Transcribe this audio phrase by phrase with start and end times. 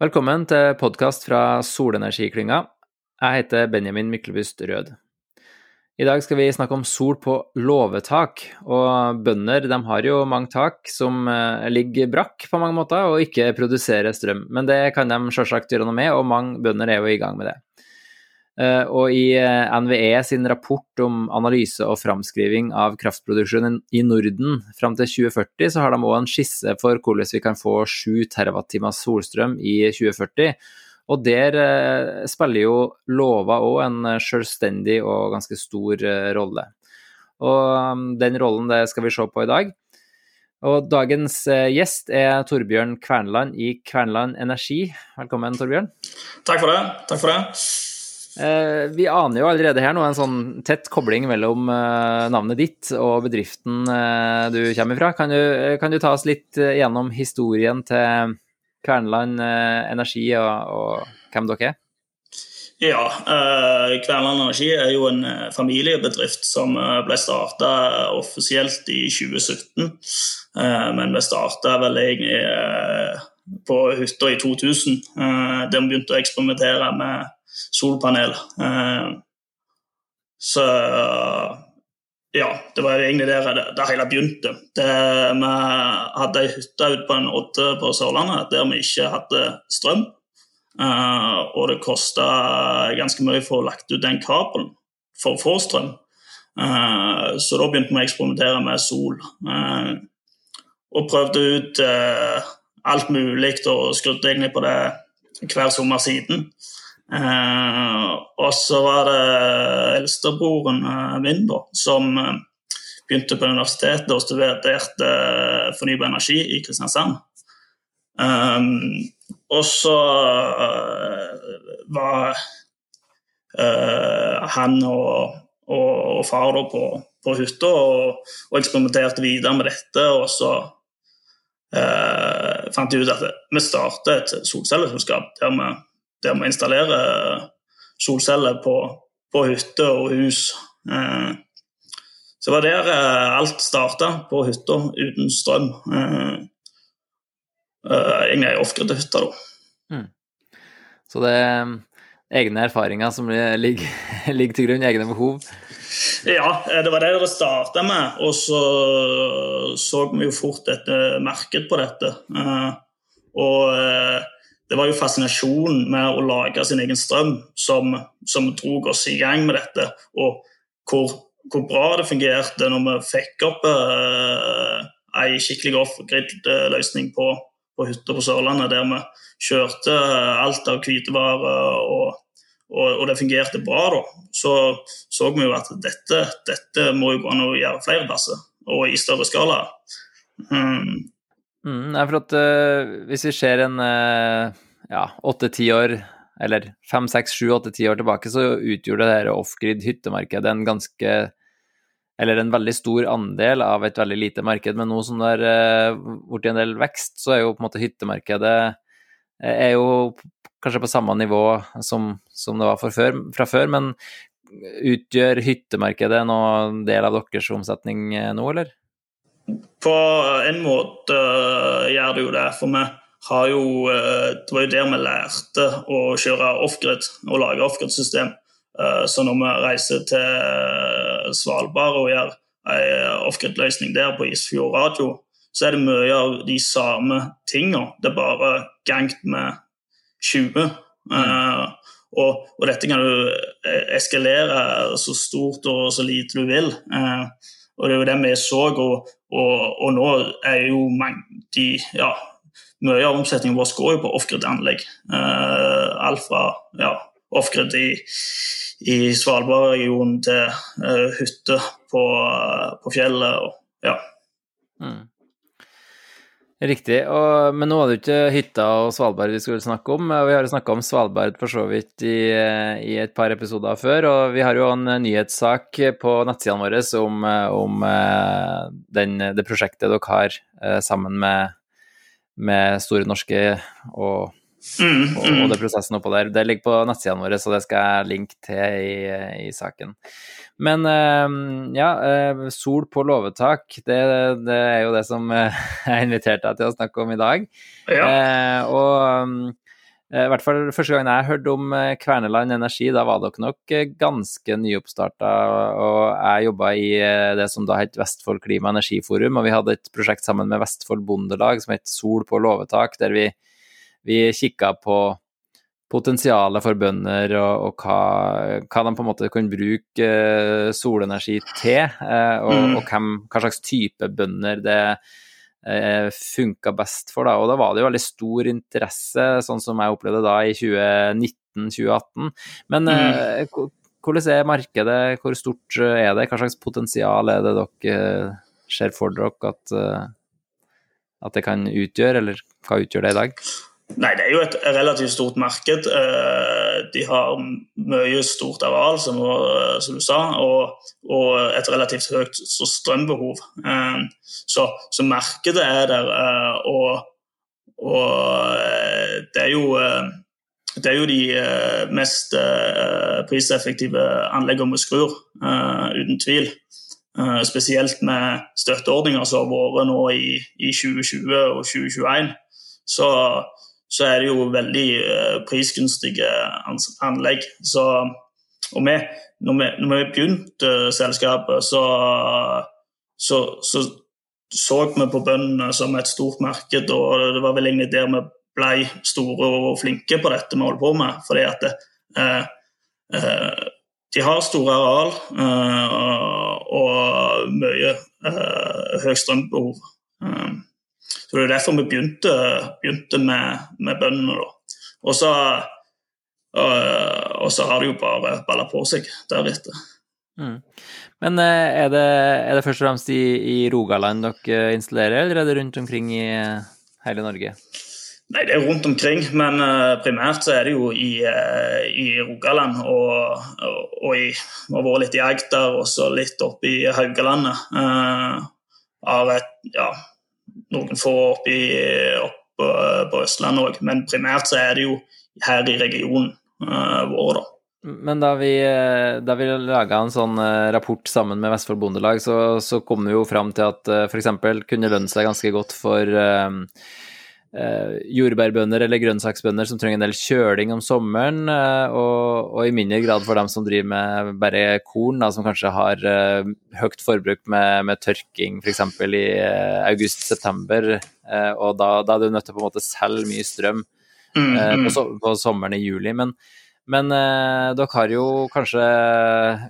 [0.00, 2.62] Velkommen til podkast fra Solenergiklynga.
[3.20, 4.94] Jeg heter Benjamin Myklebust Rød.
[6.00, 8.46] I dag skal vi snakke om sol på låvetak.
[8.64, 13.26] Og bønder de har jo mange tak som eh, ligger brakk på mange måter og
[13.26, 14.46] ikke produserer strøm.
[14.48, 17.36] Men det kan de selvsagt gjøre noe med, og mange bønder er jo i gang
[17.36, 17.58] med det.
[18.60, 24.58] Eh, og i eh, NVE sin rapport om analyse og framskriving av kraftproduksjonen i Norden
[24.76, 28.26] fram til 2040, så har de òg en skisse for hvordan vi kan få 7
[28.34, 30.52] TWh solstrøm i 2040.
[31.10, 32.76] Og der eh, spiller jo
[33.08, 36.04] lova òg en selvstendig og ganske stor
[36.36, 36.66] rolle.
[37.40, 37.60] Og
[37.96, 39.70] um, den rollen det skal vi se på i dag.
[40.68, 41.38] Og dagens
[41.72, 44.82] gjest er Torbjørn Kvernland i Kvernland Energi.
[45.16, 45.88] Velkommen, Torbjørn.
[46.44, 46.82] Takk for det.
[47.08, 47.40] Takk for det.
[48.38, 52.92] Eh, vi aner jo allerede her nå en sånn tett kobling mellom eh, navnet ditt
[52.94, 55.10] og bedriften eh, du kommer fra.
[55.18, 55.40] Kan du,
[55.82, 58.36] kan du ta oss litt gjennom historien til
[58.86, 61.80] Kverneland Energi og, og hvem dere er?
[62.80, 63.02] Ja,
[64.06, 65.20] Kverneland Energi er jo en
[65.52, 67.72] familiebedrift som ble starta
[68.16, 69.90] offisielt i 2017.
[70.56, 72.38] Eh, men vi starta vel egentlig
[73.66, 77.28] på hytta i 2000, der vi begynte å eksperimentere med
[77.70, 78.34] solpanel.
[78.60, 79.10] Eh,
[80.40, 80.64] så
[82.32, 84.54] ja, det var egentlig der det, det hele begynte.
[84.76, 84.90] Det,
[85.40, 85.50] vi
[86.20, 90.06] hadde ei hytte ute på en odde på Sørlandet der vi ikke hadde strøm.
[90.80, 92.24] Uh, og det kosta
[92.96, 94.70] ganske mye for å få lagt ut den kabelen
[95.20, 95.90] for å få strøm.
[96.54, 99.18] Uh, så da begynte vi å eksperimentere med sol.
[99.44, 99.98] Uh,
[100.94, 101.80] og prøvde ut
[102.90, 104.74] alt mulig og skrudde egentlig på det
[105.52, 106.48] hver sommer siden.
[107.10, 109.22] Eh, og så var det
[109.98, 112.36] eldstebroren eh, min da, som eh,
[113.10, 114.76] begynte på universitetet og studerte
[115.78, 117.18] fornybar energi i Kristiansand.
[118.20, 119.08] Um,
[119.48, 119.96] og så
[121.88, 122.34] var
[123.58, 125.32] uh, han og,
[125.66, 126.82] og, og far da på,
[127.24, 128.20] på hytta og,
[128.50, 130.04] og, eksperimenterte videre med dette.
[130.20, 130.52] Og så
[131.74, 135.70] uh, fant de ut at vi startet et solcelleselskap der vi
[136.22, 137.48] der vi installerer
[138.00, 138.76] solceller på,
[139.32, 140.50] på hytte og hus.
[140.90, 141.32] Eh,
[142.40, 145.68] så det var der eh, alt starta, på hytta uten strøm.
[145.92, 146.38] Eh,
[147.90, 149.30] egentlig ei off-grid-hytte, da.
[149.92, 150.06] Mm.
[151.10, 151.74] Så det er
[152.40, 153.88] egne erfaringer som ligger,
[154.38, 155.44] ligger til grunn, egne behov?
[156.28, 158.20] Ja, det var det det starta med.
[158.24, 158.60] Og så
[159.80, 160.86] så vi jo fort et
[161.24, 162.12] marked på dette.
[163.40, 163.72] Og
[164.70, 169.16] det var jo fascinasjonen med å lage sin egen strøm som, som drog oss i
[169.18, 169.88] gang med dette.
[170.14, 170.44] Og
[170.86, 171.16] hvor,
[171.50, 174.86] hvor bra det fungerte når vi fikk opp eh,
[175.18, 177.32] ei skikkelig off-grid-løsning på,
[177.74, 179.00] på hytta på Sørlandet, der vi
[179.50, 179.96] kjørte
[180.44, 182.20] alt av hvitevarer, og,
[182.70, 183.88] og, og, det fungerte bra.
[183.96, 184.02] da.
[184.30, 184.54] Så
[185.10, 188.38] så vi jo at dette, dette må jo gå an å gjøre flere plasser,
[188.70, 189.64] og i større skala.
[190.46, 191.10] Um,
[191.66, 194.56] Mm, nei, for at uh, hvis vi ser en uh,
[194.88, 195.98] ja, åtte-ti år,
[196.40, 201.18] eller fem, seks, sju, åtte-ti år tilbake, så utgjorde det her off-grid hyttemarkedet en ganske
[202.20, 204.76] eller en veldig stor andel av et veldig lite marked.
[204.76, 205.44] Men nå som det har
[205.92, 206.00] uh,
[206.32, 208.56] blitt en del vekst, så er jo på en måte hyttemarkedet
[209.40, 209.84] er jo
[210.60, 211.44] kanskje på samme nivå
[211.80, 213.70] som, som det var før, fra før.
[213.72, 213.94] Men
[214.84, 218.72] utgjør hyttemarkedet noen del av deres omsetning nå, eller?
[219.82, 219.96] På
[220.48, 222.48] en måte uh, gjør det jo det.
[222.58, 222.82] For vi
[223.30, 228.34] har jo uh, Det var jo der vi lærte å kjøre off-grid og lage off-grid-system.
[228.78, 232.36] Uh, så når vi reiser til Svalbard og gjør
[232.70, 235.14] en off-grid-løsning der på Isfjord radio,
[235.56, 237.18] så er det mye av de samme
[237.50, 237.94] tingene.
[238.02, 238.50] Det er bare
[238.86, 239.58] gangt med
[240.22, 240.68] 20.
[241.10, 241.72] Mm.
[242.20, 243.30] Og, og, dette kan du
[243.96, 246.70] eskalere så stort og så lite du vil.
[246.92, 247.26] Uh,
[247.80, 250.08] og det er jo det vi så, og, og, og nå
[250.46, 251.40] er jo mange,
[251.94, 252.10] ja,
[252.86, 254.82] mye av omsetningen vår går jo på off-grid-anlegg.
[255.12, 256.44] Uh, alt fra
[256.80, 256.94] ja,
[257.36, 257.88] off-grid i,
[258.88, 263.44] i Svalbard-regionen til uh, hytter på, uh, på, fjellet.
[263.44, 263.98] Og, ja.
[264.80, 265.02] Mm.
[266.60, 266.98] Riktig.
[267.08, 270.10] Og, men nå var det jo ikke hytta og Svalbard vi skulle snakke om.
[270.12, 272.18] Vi har jo snakka om Svalbard for så vidt i,
[272.84, 274.08] i, et par episoder før.
[274.10, 277.24] Og vi har jo en nyhetssak på nettsidene våre om,
[277.56, 281.56] om eh, den, det prosjektet dere har eh, sammen med,
[282.36, 283.40] med Store Norske
[283.94, 286.30] og Mm, og, og det prosessen oppå der.
[286.34, 289.94] Det ligger på nettsidene våre, så det skal jeg linke til i, i saken.
[290.60, 291.38] Men uh,
[291.76, 294.02] ja, uh, sol på låvetak, det,
[294.44, 297.48] det, er jo det som uh, jeg inviterte deg til å snakke om i dag.
[297.88, 298.68] Ja.
[298.68, 299.34] og um,
[300.12, 304.56] I hvert fall første gang jeg hørte om Kverneland Energi, da var dere nok ganske
[304.60, 305.34] nyoppstarta.
[305.80, 306.88] Og jeg jobba i
[307.40, 310.60] det som da het Vestfold klima- og energiforum, og vi hadde et prosjekt sammen med
[310.60, 313.30] Vestfold Bondelag som het Sol på låvetak, der vi,
[314.06, 315.00] vi kikka på
[315.90, 317.96] potensialet for bønder, og, og hva,
[318.62, 322.76] hva, de på en måte kan bruke uh, solenergi til, uh, og, mm.
[322.78, 327.26] og hvem, hva slags type bønder det uh, funka best for.
[327.26, 327.34] Da.
[327.42, 332.30] Og da var det jo veldig stor interesse, sånn som jeg opplevde da i 2019-2018.
[332.70, 333.58] Men mm.
[334.06, 337.98] hvordan er markedet, hvor stort er det, hva slags potensial er det dere
[338.70, 339.74] ser for dere at,
[341.26, 342.38] at det kan utgjøre, eller
[342.68, 343.44] hva utgjør det i dag?
[343.96, 345.86] Nei, det er jo et relativt stort marked.
[345.86, 349.18] Eh, de har mye stort areal, som,
[349.94, 350.76] du sa, og,
[351.58, 353.42] et relativt høyt strømbehov.
[353.66, 357.06] Eh, så, så markedet er der, eh, og,
[357.78, 358.58] og
[359.34, 359.76] det er jo
[360.76, 361.22] det er jo de
[361.90, 362.34] mest
[363.28, 366.46] priseffektive anleggene vi skrur, uten tvil.
[367.44, 372.30] Spesielt med støtteordninger som har vært nå i 2020 og 2021.
[372.86, 373.08] Så
[373.90, 376.28] så er det jo veldig uh, prisgunstige
[377.06, 377.42] anlegg.
[377.66, 377.82] Så,
[378.70, 378.94] og vi,
[379.46, 381.82] når, vi, når vi begynte selskapet, så,
[383.18, 383.82] så, så,
[384.54, 388.22] så vi på bøndene som et stort marked, og det var vel egentlig der vi
[388.58, 388.72] ble
[389.06, 391.20] store og flinke på dette vi holder på med.
[391.26, 391.74] fordi at det,
[392.18, 393.68] uh,
[394.14, 395.12] de har store areal
[396.70, 397.92] og mye
[399.04, 399.78] høyt strømbehov.
[401.10, 402.32] Så Det er derfor vi begynte,
[402.82, 404.38] begynte med, med bøndene.
[405.00, 405.30] Og så,
[406.54, 409.76] og, så har det jo bare balla på seg deretter.
[410.40, 410.58] Mm.
[411.20, 412.06] Men eh, er det,
[412.48, 413.20] er det, først og fremst i,
[413.54, 416.24] i, Rogaland dere installerer, eller er det rundt omkring i
[417.06, 417.54] hele Norge?
[418.30, 419.58] Nei, det er rundt omkring, men
[420.04, 425.18] primært så er det jo i, i Rogaland og, og, i, Vi har vært litt
[425.18, 427.64] i Agder og så litt oppe i Haugalandet.
[427.74, 428.46] Uh,
[429.10, 429.88] av et, ja,
[430.74, 431.62] noen få opp, i,
[432.20, 434.98] opp uh, på Østlandet òg, men primært så er det jo
[435.46, 436.32] her i regionen
[436.66, 437.46] uh, vår, da.
[437.80, 440.36] Men da vi, eh, da vi laga en sånn
[440.74, 444.28] rapport sammen med Vestfold Bondelag, så, så kom vi jo fram til at f.eks.
[444.68, 446.12] kunne lønne seg ganske godt for
[447.56, 452.74] eh, jordbærbønder eller grønnsaksbønder som trenger en del kjøling om sommeren, eh, og, og, i
[452.74, 457.04] mindre grad for dem som driver med bare korn, da, som kanskje har eh, høyt
[457.04, 458.82] forbruk med, med tørking f.eks.
[459.08, 462.84] i eh, august-september, eh, og da, da, er du nødt til å på en måte
[462.84, 464.88] selge mye strøm mm, eh, mm.
[464.88, 466.16] på, på, sommeren i juli.
[466.16, 466.34] men
[466.90, 468.82] men dere har jo kanskje,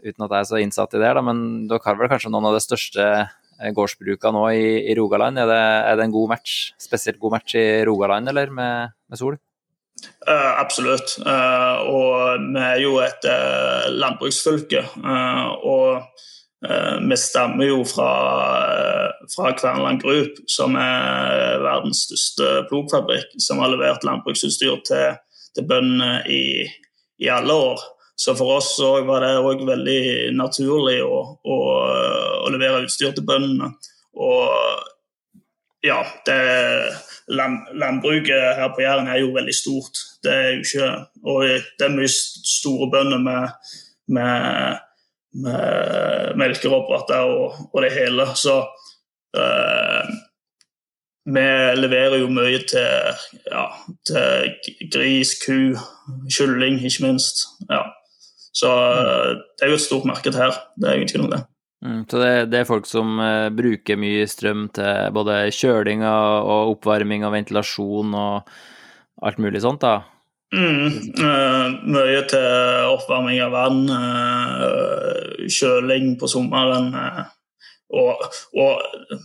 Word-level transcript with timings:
uten 0.06 0.24
at 0.24 0.30
jeg 0.30 0.38
er 0.38 0.46
så 0.48 0.60
innsatt 0.62 0.94
i 0.96 1.00
det, 1.02 1.10
da, 1.18 1.20
men 1.20 1.66
dere 1.68 1.84
har 1.84 1.98
vel 1.98 2.08
kanskje 2.08 2.30
noen 2.32 2.46
av 2.48 2.54
de 2.56 2.62
største 2.64 3.08
Eh, 3.10 3.26
gårdsbruka 3.76 4.32
nå 4.34 4.46
i, 4.56 4.66
i 4.90 4.96
Rogaland. 4.98 5.38
Er 5.38 5.50
det, 5.50 5.60
er 5.60 5.98
det, 5.98 6.08
en 6.08 6.16
god 6.16 6.34
match, 6.34 6.72
spesielt 6.80 7.20
god 7.20 7.36
match 7.38 7.56
i 7.58 7.84
Rogaland, 7.88 8.28
eller 8.32 8.52
med, 8.54 8.96
med 9.10 9.20
Sol? 9.20 9.38
Uh, 10.24 10.52
absolutt. 10.60 11.18
Uh, 11.26 11.84
og 11.90 12.46
vi 12.54 12.64
er 12.64 12.80
jo 12.80 12.96
et 13.04 13.28
uh, 13.28 13.90
landbruksfylke. 13.92 14.86
og 15.64 16.26
vi 17.08 17.16
stammer 17.16 17.64
jo 17.70 17.78
fra, 17.88 18.08
fra 19.32 19.52
Kverneland 19.56 20.02
Group, 20.02 20.42
som 20.44 20.74
er 20.76 21.56
verdens 21.64 22.02
største 22.04 22.50
plogfabrikk, 22.68 23.32
som 23.40 23.62
har 23.64 23.72
levert 23.72 24.04
landbruksutstyr 24.04 24.76
til, 24.84 25.16
til 25.56 25.64
bøndene 25.70 26.18
i, 26.28 26.66
i 27.24 27.32
alle 27.32 27.56
år. 27.56 27.80
Så 28.20 28.34
for 28.36 28.58
oss 28.58 28.74
var 29.06 29.24
det 29.24 29.30
òg 29.40 29.62
veldig 29.64 30.00
naturlig 30.36 30.98
å, 31.00 31.20
å, 31.40 31.58
å, 32.44 32.50
levere 32.52 32.82
utstyr 32.84 33.14
til 33.16 33.24
bøndene. 33.24 33.70
Og 34.20 34.82
ja, 35.86 36.02
det, 36.28 36.36
landbruket 37.32 38.58
her 38.58 38.74
på 38.74 38.82
Jæren 38.84 39.08
er 39.08 39.22
jo 39.22 39.30
veldig 39.32 39.54
stort. 39.56 40.02
Det 40.20 40.34
er 40.36 40.50
jo 40.50 40.66
ikke 40.66 40.88
Og 41.24 41.44
det 41.78 41.86
er 41.86 41.94
mye 41.94 42.10
store 42.12 42.90
bønder 42.92 43.22
med, 43.24 43.70
med, 44.12 44.82
med 45.46 46.36
melkeroboter 46.42 47.24
og, 47.24 47.54
og, 47.70 47.78
det 47.86 47.94
hele. 47.94 48.26
Så 48.36 48.58
uh, 49.38 50.12
vi 51.24 51.46
leverer 51.80 52.18
jo 52.20 52.28
mye 52.36 52.60
til, 52.68 53.24
ja, 53.48 53.64
til 54.04 54.92
gris, 54.92 55.32
ku, 55.46 55.56
kylling, 56.36 56.82
ikke 56.84 57.06
minst. 57.06 57.46
Ja. 57.70 57.86
Så 58.60 58.68
eh, 58.68 59.38
det 59.56 59.66
er 59.66 59.72
jo 59.72 59.78
et 59.78 59.86
stort 59.86 60.06
marked 60.08 60.36
her, 60.36 60.60
det 60.76 60.88
er 60.88 60.98
ingen 60.98 61.10
tvil 61.10 61.26
om 61.26 61.32
det. 61.32 61.40
Mm, 61.80 62.00
så 62.10 62.20
det, 62.20 62.32
det, 62.52 62.60
er 62.60 62.68
folk 62.68 62.84
som 62.84 63.14
uh, 63.16 63.48
bruker 63.56 63.96
mye 63.96 64.26
strøm 64.28 64.66
til 64.76 65.14
både 65.16 65.46
kjøling 65.56 66.04
og, 66.04 66.34
og, 66.44 66.72
oppvarming 66.74 67.24
og 67.24 67.32
ventilasjon 67.32 68.12
og 68.20 68.50
alt 69.24 69.40
mulig 69.40 69.62
sånt, 69.64 69.86
da? 69.86 70.02
Mm, 70.52 70.90
uh, 71.22 71.72
mye 71.88 72.20
til 72.28 72.90
oppvarming 72.98 73.40
av 73.46 73.56
vann, 73.56 73.82
uh, 73.88 75.48
kjøling 75.48 76.18
på 76.20 76.28
sommeren 76.28 76.92
og, 77.96 78.28
og 78.60 79.16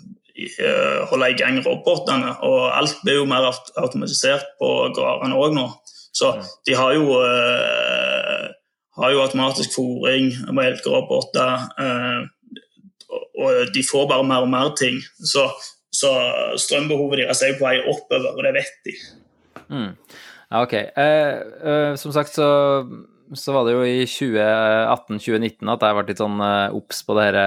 holde 1.11 1.31
i 1.31 1.35
gang 1.39 1.59
robotene. 1.63 2.37
Og 2.47 2.69
alt 2.71 3.03
blir 3.03 3.19
jo 3.19 3.27
mer 3.27 3.51
automatisert 3.51 4.55
på 4.61 4.71
gårdene 4.95 5.35
òg 5.35 5.55
nå. 5.59 5.67
Så 6.15 6.37
de 6.67 6.75
har 6.79 6.95
jo 6.95 7.19
har 8.95 9.13
jo 9.13 9.23
automatisk 9.23 9.75
fòring, 9.75 10.31
melkeroboter. 10.55 11.65
Eh, 11.81 12.21
og 13.35 13.73
de 13.75 13.83
får 13.83 14.07
bare 14.11 14.27
mer 14.27 14.45
og 14.45 14.51
mer 14.51 14.71
ting. 14.79 15.01
Så, 15.19 15.47
så 15.93 16.11
strømbehovet 16.61 17.23
deres 17.23 17.43
er 17.45 17.57
på 17.59 17.67
vei 17.67 17.79
oppover, 17.83 18.31
og 18.35 18.45
det 18.47 18.55
vet 18.59 18.79
de. 18.87 18.95
Mm. 19.65 19.91
Ja, 20.51 20.61
ok. 20.61 20.73
Eh, 20.73 21.33
eh, 21.71 21.91
som 21.99 22.13
sagt 22.15 22.35
så, 22.35 22.47
så, 23.33 23.55
var 23.55 23.67
det 23.67 23.75
jo 23.75 23.83
i 23.83 24.05
2018-2019 24.07 25.73
at 25.73 25.85
jeg 25.87 25.97
ble 25.97 26.07
litt 26.11 26.23
sånn 26.23 26.41
eh, 26.45 26.77
obs 26.77 27.03
på 27.05 27.17
det 27.17 27.29
her 27.31 27.39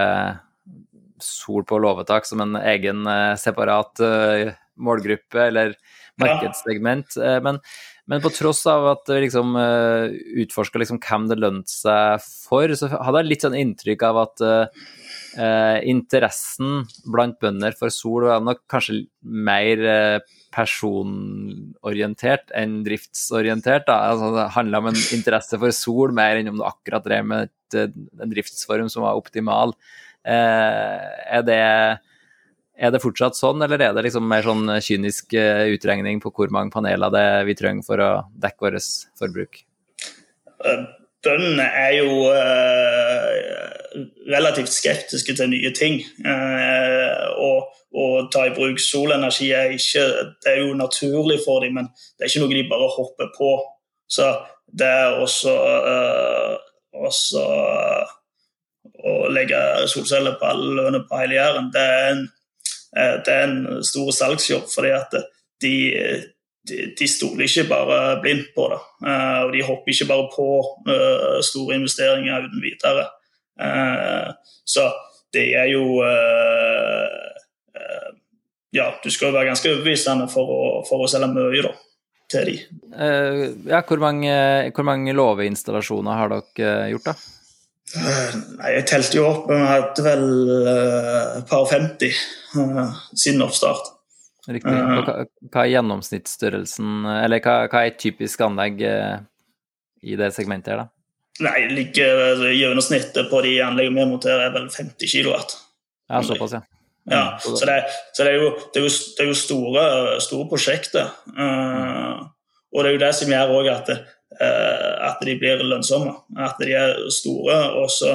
sol 1.22 1.64
på 1.66 1.78
låvetak 1.82 2.26
som 2.28 2.42
en 2.44 2.58
egen 2.60 3.06
eh, 3.10 3.34
separat 3.40 4.02
eh, 4.04 4.52
målgruppe 4.78 5.48
eller 5.48 5.74
markedssegment. 6.18 7.14
Ja. 7.18 7.38
men 7.42 7.60
men 8.08 8.22
på 8.24 8.32
tross 8.32 8.62
av 8.70 8.86
at 8.94 9.10
vi 9.12 9.20
liksom 9.26 9.52
uh, 9.58 10.08
eh, 10.08 10.16
utforska 10.44 10.80
liksom 10.80 11.00
hvem 11.04 11.28
det 11.30 11.38
lønte 11.40 11.72
seg 11.72 12.24
for, 12.24 12.72
så 12.78 12.90
hadde 12.94 13.22
jeg 13.22 13.30
litt 13.30 13.46
sånn 13.46 13.58
inntrykk 13.58 14.06
av 14.08 14.22
at 14.24 14.44
uh, 14.44 14.88
eh, 15.36 15.78
interessen 15.92 16.82
blant 17.04 17.38
bønder 17.42 17.76
for 17.78 17.92
sol 17.92 18.28
var 18.30 18.40
nok 18.44 18.64
kanskje 18.72 19.02
mer 19.22 19.84
uh, 19.84 20.38
personorientert 20.54 22.52
enn 22.56 22.80
driftsorientert. 22.86 23.86
Da. 23.88 23.96
Altså, 24.12 24.32
det 24.36 24.46
handla 24.56 24.80
om 24.82 24.90
en 24.90 25.00
interesse 25.14 25.60
for 25.60 25.70
sol 25.76 26.14
mer 26.16 26.40
enn 26.40 26.50
om 26.52 26.60
du 26.60 26.66
akkurat 26.66 27.04
drev 27.04 27.24
med 27.28 27.48
et, 27.48 27.76
eh, 27.76 27.92
en 28.22 28.32
driftsform 28.32 28.88
som 28.92 29.02
var 29.06 29.18
optimal. 29.20 29.74
Eh, 30.24 30.98
er, 31.38 31.42
det, 31.46 31.60
er 32.78 32.92
det 32.94 33.02
fortsatt 33.02 33.36
sånn, 33.38 33.62
eller 33.64 33.82
er 33.82 33.96
det 33.96 34.04
liksom 34.06 34.28
mer 34.30 34.46
sånn 34.46 34.70
kynisk 34.84 35.34
eh, 35.38 35.66
utregning 35.74 36.20
på 36.22 36.32
hvor 36.34 36.52
mange 36.54 36.72
paneler 36.74 37.12
det 37.14 37.26
vi 37.48 37.56
trenger 37.58 37.86
for 37.86 38.02
å 38.02 38.10
dekke 38.38 38.68
vårt 38.68 38.92
forbruk? 39.18 39.62
Bøndene 41.26 41.64
er 41.66 41.96
jo 41.98 42.10
relativt 44.30 44.70
skeptiske 44.70 45.34
til 45.38 45.50
nye 45.50 45.72
ting. 45.74 45.98
Å 47.98 48.06
ta 48.30 48.44
i 48.46 48.54
bruk 48.54 48.78
solenergi 48.82 49.50
er, 49.56 49.74
ikke, 49.74 50.04
det 50.44 50.52
er 50.52 50.62
jo 50.62 50.78
naturlig 50.78 51.40
for 51.44 51.64
dem, 51.64 51.78
men 51.78 51.90
det 51.90 52.26
er 52.26 52.30
ikke 52.30 52.44
noe 52.44 52.54
de 52.54 52.64
bare 52.70 52.90
hopper 52.94 53.32
på. 53.34 53.50
Så 54.10 54.30
det 54.78 54.86
er 54.86 55.18
også, 55.22 55.54
også 56.94 57.44
å 59.08 59.14
legge 59.34 59.60
solceller 59.90 60.38
på 60.38 60.48
alle 60.48 60.74
lønner 60.78 61.06
på 61.08 61.20
hele 61.20 61.38
Jæren. 61.38 61.70
Det, 61.74 61.86
uh, 61.86 62.37
det, 63.26 63.34
er 63.34 63.44
en 63.46 63.84
stor 63.86 64.10
salgsjobb, 64.14 64.66
fordi 64.72 64.90
at 64.96 65.14
de, 65.62 65.74
de, 66.68 66.78
de 66.98 67.08
stoler 67.10 67.46
ikke 67.46 67.68
bare 67.70 67.98
blindt 68.22 68.50
på 68.56 68.68
det. 68.72 68.80
og 69.44 69.52
de 69.54 69.64
hopper 69.66 69.94
ikke 69.94 70.08
bare 70.10 70.28
på 70.34 70.48
store 71.46 71.78
investeringer 71.78 72.48
uten 72.48 72.62
videre. 72.62 73.06
så 74.66 74.90
det 75.34 75.46
er 75.58 75.70
jo 75.74 76.02
ja, 78.74 78.88
du 79.02 79.10
skal 79.10 79.32
være 79.32 79.48
ganske 79.50 79.70
overbevisende 79.72 80.28
for 80.32 80.52
å, 80.52 80.62
for 80.88 81.04
å 81.04 81.08
selge 81.10 81.30
mye 81.32 81.62
da, 81.64 81.72
til 82.30 82.50
de. 82.50 82.56
Ja, 83.70 83.82
hvor 83.88 84.02
mange, 84.02 84.34
hvor 84.76 84.86
mange 84.86 85.14
låveinstallasjoner 85.16 86.20
har 86.20 86.34
dere 86.34 86.88
gjort, 86.92 87.12
da? 87.12 87.16
Uh, 87.94 88.34
nei, 88.58 88.72
Jeg 88.76 88.88
telte 88.90 89.16
jo 89.16 89.28
opp, 89.28 89.46
vi 89.48 89.60
hadde 89.64 90.04
vel 90.04 90.26
et 91.38 91.48
par 91.48 91.64
og 91.64 91.70
50 91.72 92.20
siden 93.16 93.44
oppstart. 93.46 93.94
Riktig. 94.48 94.72
Hva, 94.72 95.24
hva, 95.24 95.62
er 95.62 95.72
gjennomsnittsstørrelsen, 95.74 97.02
eller 97.18 97.42
hva, 97.44 97.58
hva 97.68 97.82
er 97.84 97.92
et 97.92 97.98
typisk 98.00 98.40
anlegg 98.46 98.80
i 98.80 100.16
det 100.16 100.30
segmentet 100.36 100.72
her, 100.72 100.84
da? 100.84 100.88
Nei, 101.44 101.68
like, 101.70 102.06
Gjennomsnittet 102.56 103.28
på 103.30 103.42
de 103.44 103.58
anleggene 103.62 104.00
vi 104.00 104.10
monterer, 104.10 104.48
er 104.48 104.54
vel 104.56 104.66
50 104.72 105.12
kW. 105.12 105.36
Ja, 106.08 106.22
såpass, 106.24 106.56
ja. 106.56 106.64
Ja, 107.10 107.38
så 107.40 107.64
det, 107.64 107.84
så 108.12 108.24
det, 108.24 108.32
er, 108.32 108.42
jo, 108.42 108.48
det 108.74 108.80
er 108.80 108.84
jo, 108.84 108.88
det 109.16 109.24
er 109.24 109.28
jo 109.30 109.36
store, 109.38 109.84
store, 110.20 110.48
prosjekter. 110.50 111.08
Uh, 111.32 112.26
og 112.74 112.84
det 112.84 112.90
er 112.90 112.96
jo 112.96 113.02
det 113.04 113.12
som 113.16 113.32
gjør 113.32 113.52
òg 113.56 113.70
at, 113.72 113.92
uh, 113.94 114.17
at, 114.40 115.22
de 115.24 115.36
blir 115.40 115.62
lønnsomme. 115.64 116.12
At 116.38 116.60
de 116.60 116.74
er 116.76 116.98
store, 117.14 117.56
og 117.80 117.90
så, 117.90 118.14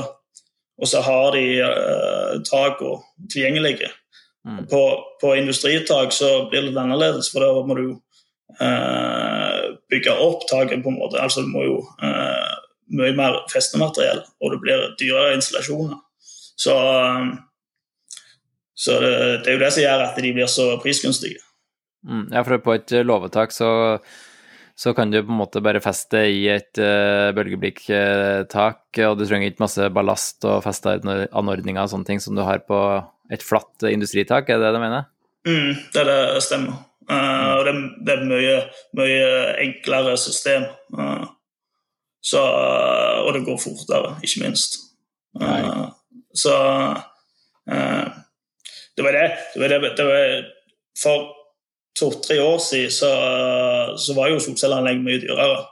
og 0.78 0.88
så 0.88 1.02
har 1.02 1.34
de 1.36 1.44
uh, 1.66 2.86
og 2.86 3.04
tilgjengelige. 3.32 3.90
Mm. 4.46 4.66
På, 4.68 4.82
på, 5.22 5.36
industritak 5.40 6.12
så 6.12 6.50
blir 6.52 6.70
det 6.70 6.78
annerledes, 6.78 7.32
for 7.32 7.44
da 7.44 7.54
må 7.66 7.78
du 7.80 7.88
bygge 9.90 10.14
opp 10.14 10.44
taket 10.50 10.84
på 10.84 10.92
en 10.92 11.00
måte. 11.00 11.18
Altså 11.18 11.42
du 11.42 11.48
må 11.50 11.64
jo 11.64 11.78
mye 12.94 13.16
mer 13.18 13.40
festemateriell, 13.50 14.22
og 14.44 14.54
det 14.54 14.60
blir 14.62 14.84
dyrere 15.00 15.40
installasjoner. 15.40 15.98
Så 16.60 16.76
så 18.84 19.00
det, 19.00 19.12
det, 19.44 19.48
er 19.48 19.58
jo 19.58 19.62
det 19.62 19.72
som 19.74 19.84
gjør 19.84 20.04
at 20.04 20.18
de 20.20 20.30
blir 20.36 20.50
så 20.52 20.66
prisgunstige. 20.82 21.42
Mm, 22.04 22.26
ja, 22.34 22.42
for 22.44 22.60
på 22.60 22.74
et 22.76 22.92
låvetak 23.06 23.54
så, 23.56 23.70
så, 24.76 24.94
kan 24.98 25.12
du 25.12 25.20
på 25.22 25.32
en 25.32 25.40
måte 25.40 25.62
bare 25.64 25.82
feste 25.84 26.24
i 26.34 26.48
et 26.52 26.80
uh, 26.82 27.30
bølgeblikktak, 27.36 28.86
og 29.06 29.20
du 29.20 29.26
trenger 29.28 29.52
ikke 29.52 29.66
masse 29.66 29.90
ballast 29.94 30.46
og 30.50 30.64
festeanordninger 30.66 31.84
og 31.84 31.92
sånne 31.92 32.10
ting 32.10 32.24
som 32.24 32.38
du 32.38 32.44
har 32.46 32.64
på 32.68 32.80
et 33.34 33.46
flatt 33.46 33.86
industritak, 33.90 34.50
er 34.50 34.60
det 34.60 34.72
det 34.72 34.74
du 34.76 34.82
mener? 34.84 35.06
Mm, 35.48 35.72
det, 35.94 36.04
det 36.08 36.44
stemmer. 36.44 36.82
Uh, 37.10 37.60
og 37.60 37.66
det, 37.68 37.74
det, 38.08 38.14
er 38.16 38.28
mye, 38.30 38.58
mye 38.96 39.32
enklere 39.66 40.16
system. 40.20 40.66
Uh, 40.96 41.26
så, 42.24 42.42
og 43.26 43.34
det 43.36 43.44
går 43.48 43.60
fortere, 43.60 44.16
ikke 44.24 44.46
minst. 44.46 44.80
Uh, 45.36 45.90
så 46.36 46.54
det 48.94 49.04
var 49.06 49.16
det. 49.16 49.28
det, 49.54 49.62
var 49.62 49.70
det, 49.72 49.92
det 49.98 50.06
var 50.06 50.46
for 51.00 51.30
to-tre 52.04 52.38
år 52.44 52.60
siden 52.62 52.92
så, 52.94 53.10
så, 53.98 54.16
var 54.18 54.30
jo 54.32 54.42
solcelleanlegg 54.44 55.02
mye 55.04 55.22
dyrere. 55.24 55.64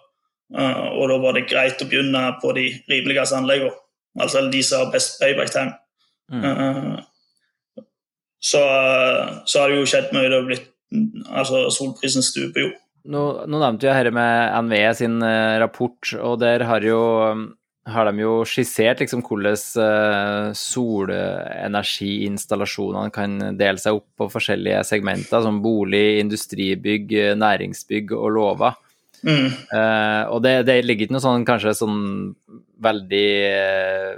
Uh, 0.52 0.88
og 1.00 1.08
da 1.12 1.20
var 1.24 1.38
det 1.38 1.48
greit 1.52 1.84
å 1.84 1.88
begynne 1.88 2.26
på 2.42 2.52
de 2.58 2.66
rimeligste 2.92 3.38
anleggene. 3.38 3.76
Altså 4.20 4.44
de 4.52 4.60
som 4.68 4.86
har 4.86 4.92
best 4.92 5.22
payback 5.22 5.54
time. 5.54 5.78
Mm. 6.32 6.44
Uh, 6.44 7.86
så, 8.42 8.62
så, 9.46 9.62
har 9.62 9.72
det 9.72 9.80
jo 9.80 9.90
skjedd 9.92 10.12
mye. 10.16 10.28
Det 10.28 10.40
har 10.40 10.48
blitt, 10.50 10.70
altså 11.30 11.68
Solprisen 11.72 12.26
stuper 12.26 12.66
jo. 12.66 12.72
Nå, 13.12 13.22
nå 13.50 13.62
nevnte 13.62 13.88
jeg 13.88 13.98
dette 13.98 14.14
med 14.14 14.66
NVE 14.68 14.92
sin 14.98 15.24
rapport, 15.62 16.12
og 16.22 16.36
der 16.44 16.68
har 16.70 16.84
jo 16.86 17.00
har 17.94 18.06
de 18.10 18.16
jo 18.24 18.32
skissert 18.48 19.00
liksom 19.04 19.22
hvordan 19.26 19.58
uh, 19.80 20.54
solenergiinstallasjonene 20.58 23.10
kan 23.14 23.32
dele 23.60 23.80
seg 23.82 23.92
opp 24.00 24.10
på 24.20 24.26
forskjellige 24.34 24.84
segmenter, 24.88 25.40
som 25.46 25.64
bolig, 25.64 26.08
industribygg, 26.24 27.06
næringsbygg 27.42 28.06
og 28.18 28.30
låver. 28.38 28.72
Mm. 29.22 29.50
Uh, 29.70 30.24
og 30.34 30.40
det, 30.46 30.56
det, 30.66 30.86
ligger 30.86 31.04
ikke 31.06 31.16
noe 31.18 31.24
sånn 31.24 31.46
kanskje 31.46 31.78
sånn 31.78 32.00
veldig 32.82 33.30
uh, 33.54 34.12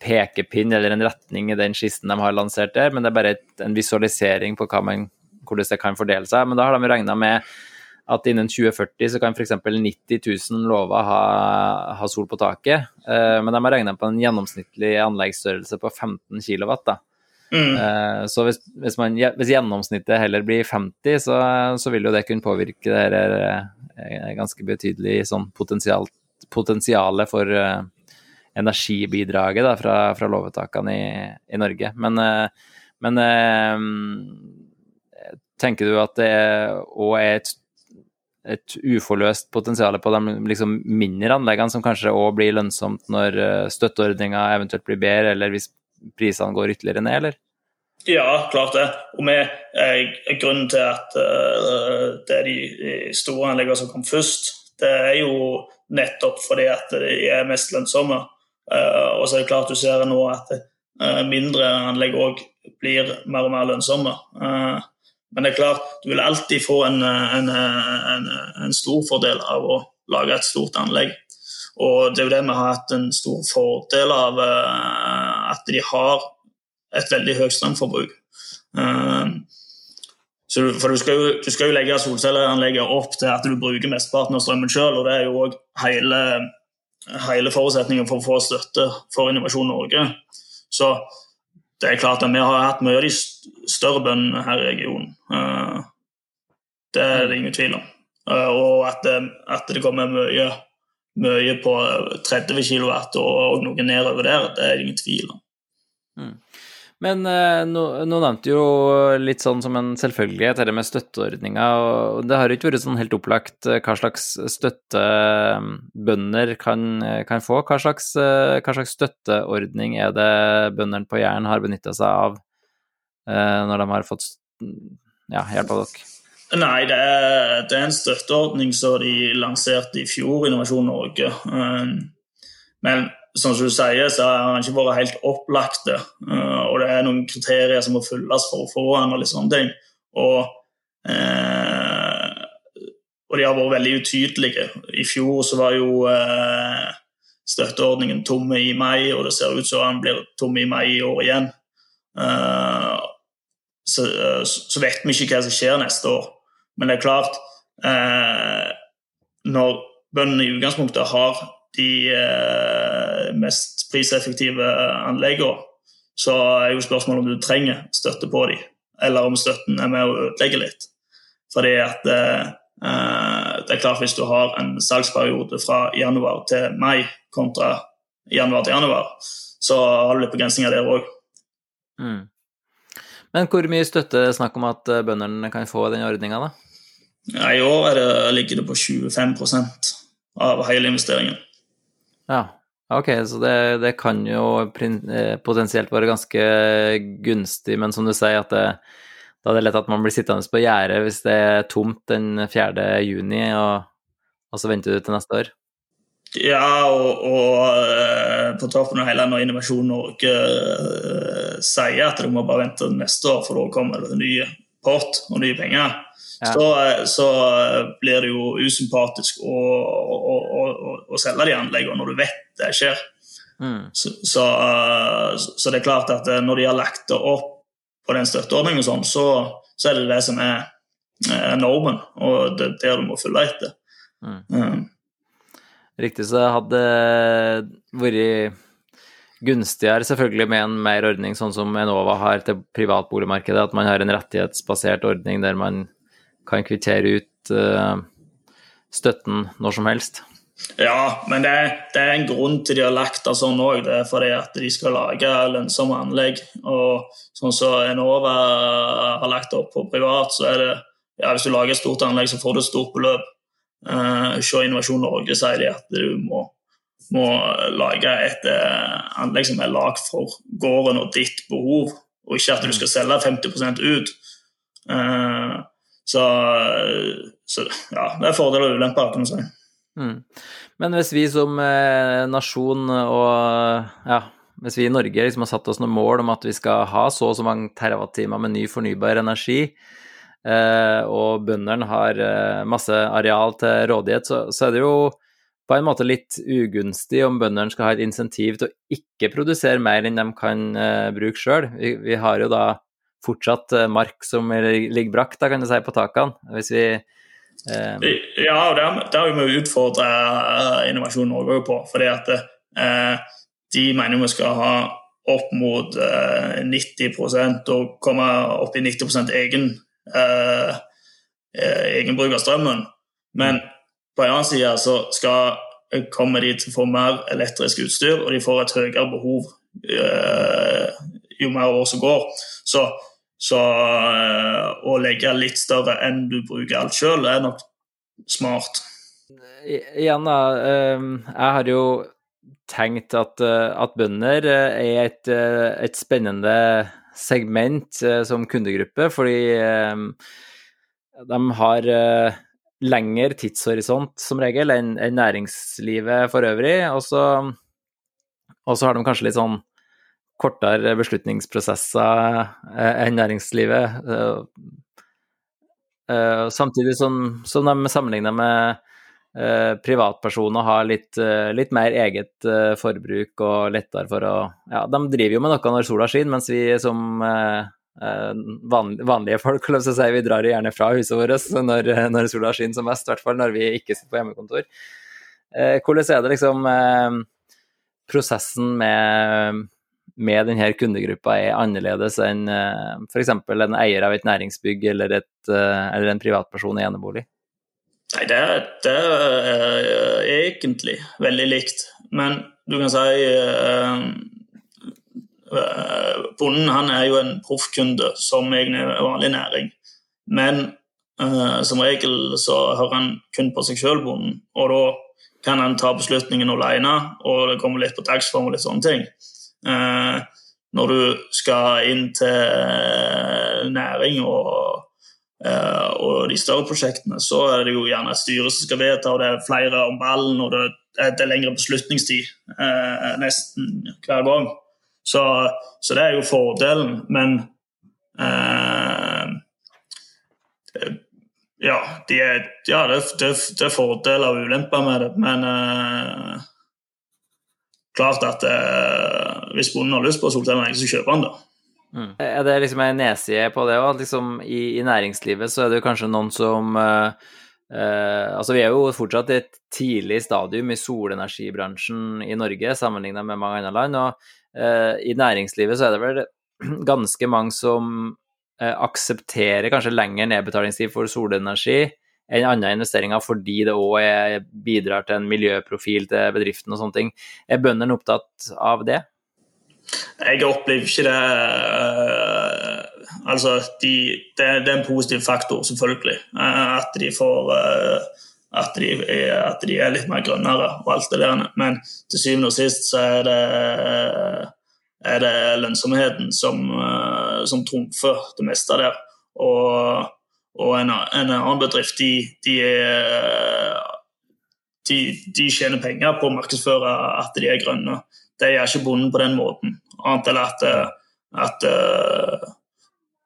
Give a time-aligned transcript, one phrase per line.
[0.00, 3.34] pekepinn eller en retning i den skissen de har lansert der, men det er bare
[3.36, 5.08] et, en visualisering på man,
[5.46, 6.48] hvordan det kan fordele seg.
[6.48, 7.56] Men da har de regna med
[8.06, 9.50] at innen 2040 så kan f.eks.
[9.50, 10.20] 90
[10.50, 11.22] 000 låver ha,
[11.98, 12.86] ha, sol på taket.
[13.08, 16.74] Eh, men de har regna på en gjennomsnittlig anleggsstørrelse på 15 kW.
[17.50, 17.74] Mm.
[17.74, 21.40] Eh, så hvis, hvis, man, hvis, gjennomsnittet heller blir 50, så,
[21.82, 26.06] så, vil jo det kunne påvirke det her eh, ganske betydelig sånn potensial,
[26.52, 27.80] potensialet for uh,
[28.54, 31.06] energibidraget da, fra, fra låvetakene i,
[31.50, 31.90] i, Norge.
[31.98, 33.22] Men, uh, men
[35.58, 36.34] tenker du at det
[36.94, 37.56] òg er et
[38.46, 43.64] et uforløst potensial på de liksom mindre anleggene, som kanskje òg blir lønnsomt når eh,
[43.72, 45.70] støtteordninga eventuelt blir bedre, eller hvis
[46.18, 47.40] prisene går ytterligere ned, eller?
[48.06, 48.86] Ja, klart det.
[49.18, 52.56] Og med, eh, grunnen til at eh, det er de,
[53.16, 58.20] store anleggene som kom først, det er jo nettopp fordi at de er mest lønnsomme.
[58.72, 60.50] Eh, og så er det klart du ser nå at
[61.02, 62.42] uh, mindre anlegg òg
[62.82, 64.12] blir mer og mer lønnsomme.
[64.38, 64.82] Uh,
[65.34, 68.28] men det er klart, du vil alltid få en, en, en,
[68.64, 69.80] en stor fordel av å
[70.12, 71.12] lage et stort anlegg.
[71.82, 75.82] Og det er jo det vi har hatt en stor fordel av, eh, at de
[75.84, 76.24] har
[76.96, 78.14] et veldig høyt strømforbruk.
[78.80, 79.34] Eh,
[80.46, 83.92] så, for du skal, jo, du skal jo legge solcelleanlegget opp til at du bruker
[83.92, 86.20] mesteparten av strømmen sjøl, og det er jo òg hele,
[87.26, 90.06] hele forutsetningen for å få støtte for Innovasjon Norge.
[90.72, 90.94] Så
[91.80, 95.10] det er klart at vi har hatt mye av de større bøndene her i regionen.
[95.32, 95.80] Eh,
[96.96, 97.84] det er det ingen tvil om.
[98.30, 99.16] Eh, og at det,
[99.52, 100.48] at det kommer mye,
[101.20, 101.74] mye, på
[102.28, 102.88] 30 kW
[103.20, 105.42] og noe nedover der, det er det ingen tvil om.
[106.16, 106.34] Mm.
[107.04, 108.60] Men eh, nå, nå nevnte jo
[109.20, 112.96] litt sånn som en selvfølgelighet dette med støtteordninger, og det har jo ikke vært sånn
[112.96, 115.66] helt opplagt eh, hva slags støtte eh,
[116.08, 117.60] bønder kan, kan få.
[117.68, 120.32] Hva slags, hva slags, støtteordning er det
[120.78, 122.42] bøndene på Jæren har benytta seg av
[123.26, 124.24] når de har fått
[124.62, 126.04] ja, hjelp av dere?
[126.62, 131.32] Nei, det er, det er, en støtteordning som de lanserte i fjor, Innovasjon Norge.
[132.86, 135.98] Men som du sier, så har han ikke vært helt opplagte.
[136.24, 139.32] Uh, og det er noen kriterier som må fylles for å få han og litt
[139.32, 139.72] sånne ting.
[140.16, 140.52] Og,
[141.10, 142.44] uh,
[143.28, 144.68] og, de har vært veldig utydelige.
[144.96, 146.88] I fjor så var jo uh,
[147.46, 151.02] støtteordningen tomme i mai, og det ser ut som han blir tom i mai i
[151.04, 151.52] år igjen.
[153.86, 154.02] Så,
[154.48, 156.24] så, vet vi ikke hva som skjer neste år.
[156.80, 157.36] Men det er klart
[159.44, 159.76] Når
[160.16, 161.42] bøndene i utgangspunktet har
[161.74, 162.12] de
[163.36, 164.66] mest priseffektive
[165.06, 165.64] anleggene,
[166.16, 168.60] så er jo spørsmålet om du trenger støtte på dem,
[169.02, 170.86] eller om støtten er med å ødelegge litt.
[171.54, 172.46] Fordi at eh,
[172.84, 177.78] eh, det er klart Hvis du har en salgsperiode fra januar til mai kontra
[178.32, 179.12] januar til januar,
[179.60, 181.06] så har du litt begrensninger der òg.
[182.00, 182.26] Mm.
[183.36, 186.40] Men hvor mye støtte er snakk om at eh, bøndene kan få i den ordninga,
[186.40, 186.50] da?
[187.26, 189.92] Ja, I år det, ligger det på 25%
[190.46, 191.36] av hele investeringen.
[192.30, 192.56] Ja,
[192.88, 196.42] Ok, så det, det, kan jo eh, potensielt være ganske
[197.24, 198.66] gunstig, men som du sier, at det,
[199.42, 202.46] da er det lett at man blir sittende på gjerdet hvis det er tomt den
[202.46, 202.84] 4.
[203.02, 203.88] juni, og,
[204.54, 205.50] og så venter du til neste år.
[206.38, 212.30] Ja, og, og uh, på toppen av hele når Innovasjon Norge uh, sier at du
[212.34, 214.46] må bare vente neste år, for da kommer det nye
[214.86, 215.96] pott og nye penger,
[216.40, 216.52] ja.
[216.54, 216.66] så,
[217.10, 217.26] så,
[218.00, 219.58] blir det jo usympatisk å,
[220.16, 223.02] å, å, å selge de anleggene når du vet det skjer.
[223.60, 223.88] Mm.
[223.92, 224.44] Så, så,
[225.40, 227.52] så, det er klart at eh, når de har lagt det opp
[228.06, 229.26] på den støtteordningen, sånn, så,
[229.74, 230.68] så, er det det som er
[231.58, 233.72] normen, og det er der du må følge etter.
[234.22, 234.42] Mm.
[234.52, 234.84] Um,
[235.96, 236.80] Riktig, så det hadde
[237.96, 238.60] vært
[239.44, 244.00] gunstigere selvfølgelig med en mer ordning sånn som Enova har til privatboligmarkedet, at man har
[244.00, 245.84] en rettighetsbasert ordning der man
[246.48, 247.98] kan kvittere ut uh,
[248.94, 250.22] støtten når som helst.
[250.80, 251.52] Ja, men det,
[251.92, 253.82] det, er en grunn til de har lagt det sånn òg.
[253.84, 256.40] Det er fordi at de skal lage lønnsomme anlegg.
[256.64, 258.32] Og sånn som Enova
[259.20, 260.70] har lagt opp på privat, så er det
[261.20, 263.32] ja, hvis du lager et stort anlegg, så får du et stort beløp.
[263.86, 266.46] Uh, Se Innovasjon Norge sier de at du må,
[267.14, 267.26] må
[267.78, 271.94] lage et uh, anlegg som er lagd for gården og ditt behov,
[272.26, 274.14] og ikke at du skal selge 50% ut.
[274.90, 275.62] Uh,
[276.06, 276.22] så,
[277.46, 279.42] så, ja, det er fordeler og ulemper, kan du si.
[279.98, 280.16] Mm.
[280.82, 284.20] Men hvis vi som eh, nasjon og ja,
[284.62, 287.06] hvis vi i Norge liksom har satt oss noen mål om at vi skal ha
[287.12, 289.60] så og så mange terawattimer med ny fornybar energi,
[290.46, 294.94] eh, og bøndene har eh, masse areal til rådighet, så, så, er det jo
[295.66, 299.82] på en måte litt ugunstig om bøndene skal ha et insentiv til å ikke produsere
[299.82, 301.70] mer enn de kan uh, bruke sjøl.
[301.74, 302.64] Vi, vi, har jo da
[303.26, 306.36] fortsatt uh, mark som ligger brakk, da kan du si, på takene.
[306.54, 307.96] Hvis vi uh,
[308.38, 310.06] ja, og det har vi utfordre
[310.90, 311.80] Innovasjon Norge på.
[311.90, 312.30] fordi at
[313.74, 314.72] de mener vi skal ha
[315.26, 318.26] opp mot eh, 90% og komme
[318.62, 319.70] opp i 90% egen,
[320.14, 320.76] eh,
[321.56, 322.84] av strømmen.
[323.34, 323.60] Men
[324.16, 325.58] på en annen side så skal,
[326.14, 329.50] kommer de til å få mer elektrisk utstyr, og de får et høyere behov
[329.84, 331.04] eh,
[331.40, 332.24] jo mer år som går.
[332.66, 332.86] Så
[333.36, 337.60] så eh, å legge litt større enn du bruker alt sjøl, er nok
[338.30, 338.80] smart.
[339.66, 340.38] Igjen, da.
[340.96, 341.82] Jeg har jo
[342.70, 346.56] tenkt at, eh, at bønder eh, er et, et, spennende
[347.16, 351.86] segment som kundegruppe, fordi de har
[352.84, 356.78] lengre tidshorisont som regel enn næringslivet for øvrig.
[356.92, 357.22] Og så,
[358.66, 359.60] og så har de kanskje litt sånn
[360.40, 362.40] kortere beslutningsprosesser
[362.76, 364.00] eh, enn næringslivet.
[364.16, 364.42] Eh,
[366.12, 368.82] eh, samtidig som, som de sammenligner med
[369.84, 371.18] privatpersoner har litt,
[371.52, 372.46] litt, mer eget
[372.80, 374.30] forbruk og lettere for å
[374.72, 377.20] Ja, de driver jo med noe når sola skinner, mens vi som
[377.96, 383.06] vanlige folk si, vi drar gjerne fra huset vårt når, når sola skinner som mest,
[383.08, 384.66] i hvert fall når vi ikke sitter på hjemmekontor.
[385.86, 386.68] Hvordan er det liksom
[388.12, 389.64] prosessen med
[390.16, 393.32] med denne kundegruppa er annerledes enn eh, f.eks.
[393.32, 397.26] en eier av et næringsbygg eller, et, eller en privatperson i enebolig?
[398.14, 398.38] Nei, det,
[398.86, 401.84] det, er egentlig veldig likt.
[402.16, 402.38] Men
[402.70, 403.04] du kan si
[406.38, 409.68] Bonden han er jo en proffkunde som egentlig er vanlig næring.
[410.26, 410.72] Men
[411.22, 414.40] uh, som regel så hører han kun på seg sjøl, bonden.
[414.58, 414.80] Og da
[415.46, 419.06] kan han ta beslutningen alene, og det kommer litt på dagsform og litt sånne ting.
[419.66, 420.18] Uh,
[420.76, 421.00] når du
[421.32, 424.82] skal inn til næring og,
[425.46, 429.14] uh, og, de større prosjektene, så er det jo gjerne et styre som skal vedta,
[429.14, 430.66] og det er flere om ballen, og det
[430.98, 432.28] er lengre beslutningstid
[433.20, 434.46] nesten hver gang.
[435.06, 435.22] Så,
[435.80, 437.36] så, det er jo fordelen, men
[441.62, 446.36] ja, de er, ja det, det, det, er fordeler og ulemper med det, men uh,
[447.96, 451.32] klart at uh, hvis bonden har lyst på solcelleanlegg, så kjøper han det.
[451.96, 452.12] Mm.
[452.20, 454.02] Er det liksom en nedside på det òg?
[454.02, 456.76] Liksom, i, i, næringslivet så er det jo kanskje noen som
[457.74, 463.26] uh, altså Vi er jo fortsatt i et tidlig stadium i solenergibransjen i Norge sammenlignet
[463.26, 463.96] med mange andre land.
[463.96, 466.22] og I næringslivet så er det vel
[466.92, 467.90] ganske mange som
[468.62, 471.84] uh, aksepterer kanskje lengre nedbetalingstid for solenergi
[472.26, 477.12] enn andre investeringer fordi det òg bidrar til en miljøprofil til bedriften og sånne ting.
[477.46, 479.04] Er bøndene opptatt av det?
[480.18, 481.18] Jeg opplever ikke det
[483.26, 483.94] Altså, de,
[484.38, 486.18] det, det, er en positiv faktor, selvfølgelig.
[486.38, 487.52] Eh, at de får
[488.56, 488.90] at de,
[489.36, 491.42] at de, er litt mer grønnere og alt det der.
[491.60, 493.40] Men til syvende og sist så er det
[495.06, 498.96] er det lønnsomheten som, eh, som trumfer det meste der.
[499.36, 500.10] Og,
[500.58, 502.56] og en, en, annen bedrift, de, de,
[504.88, 505.00] de,
[505.36, 508.00] de, tjener penger på å markedsføre at de er grønne.
[508.40, 510.64] Det gjør ikke bonden på den måten, annet enn at,
[511.46, 511.68] at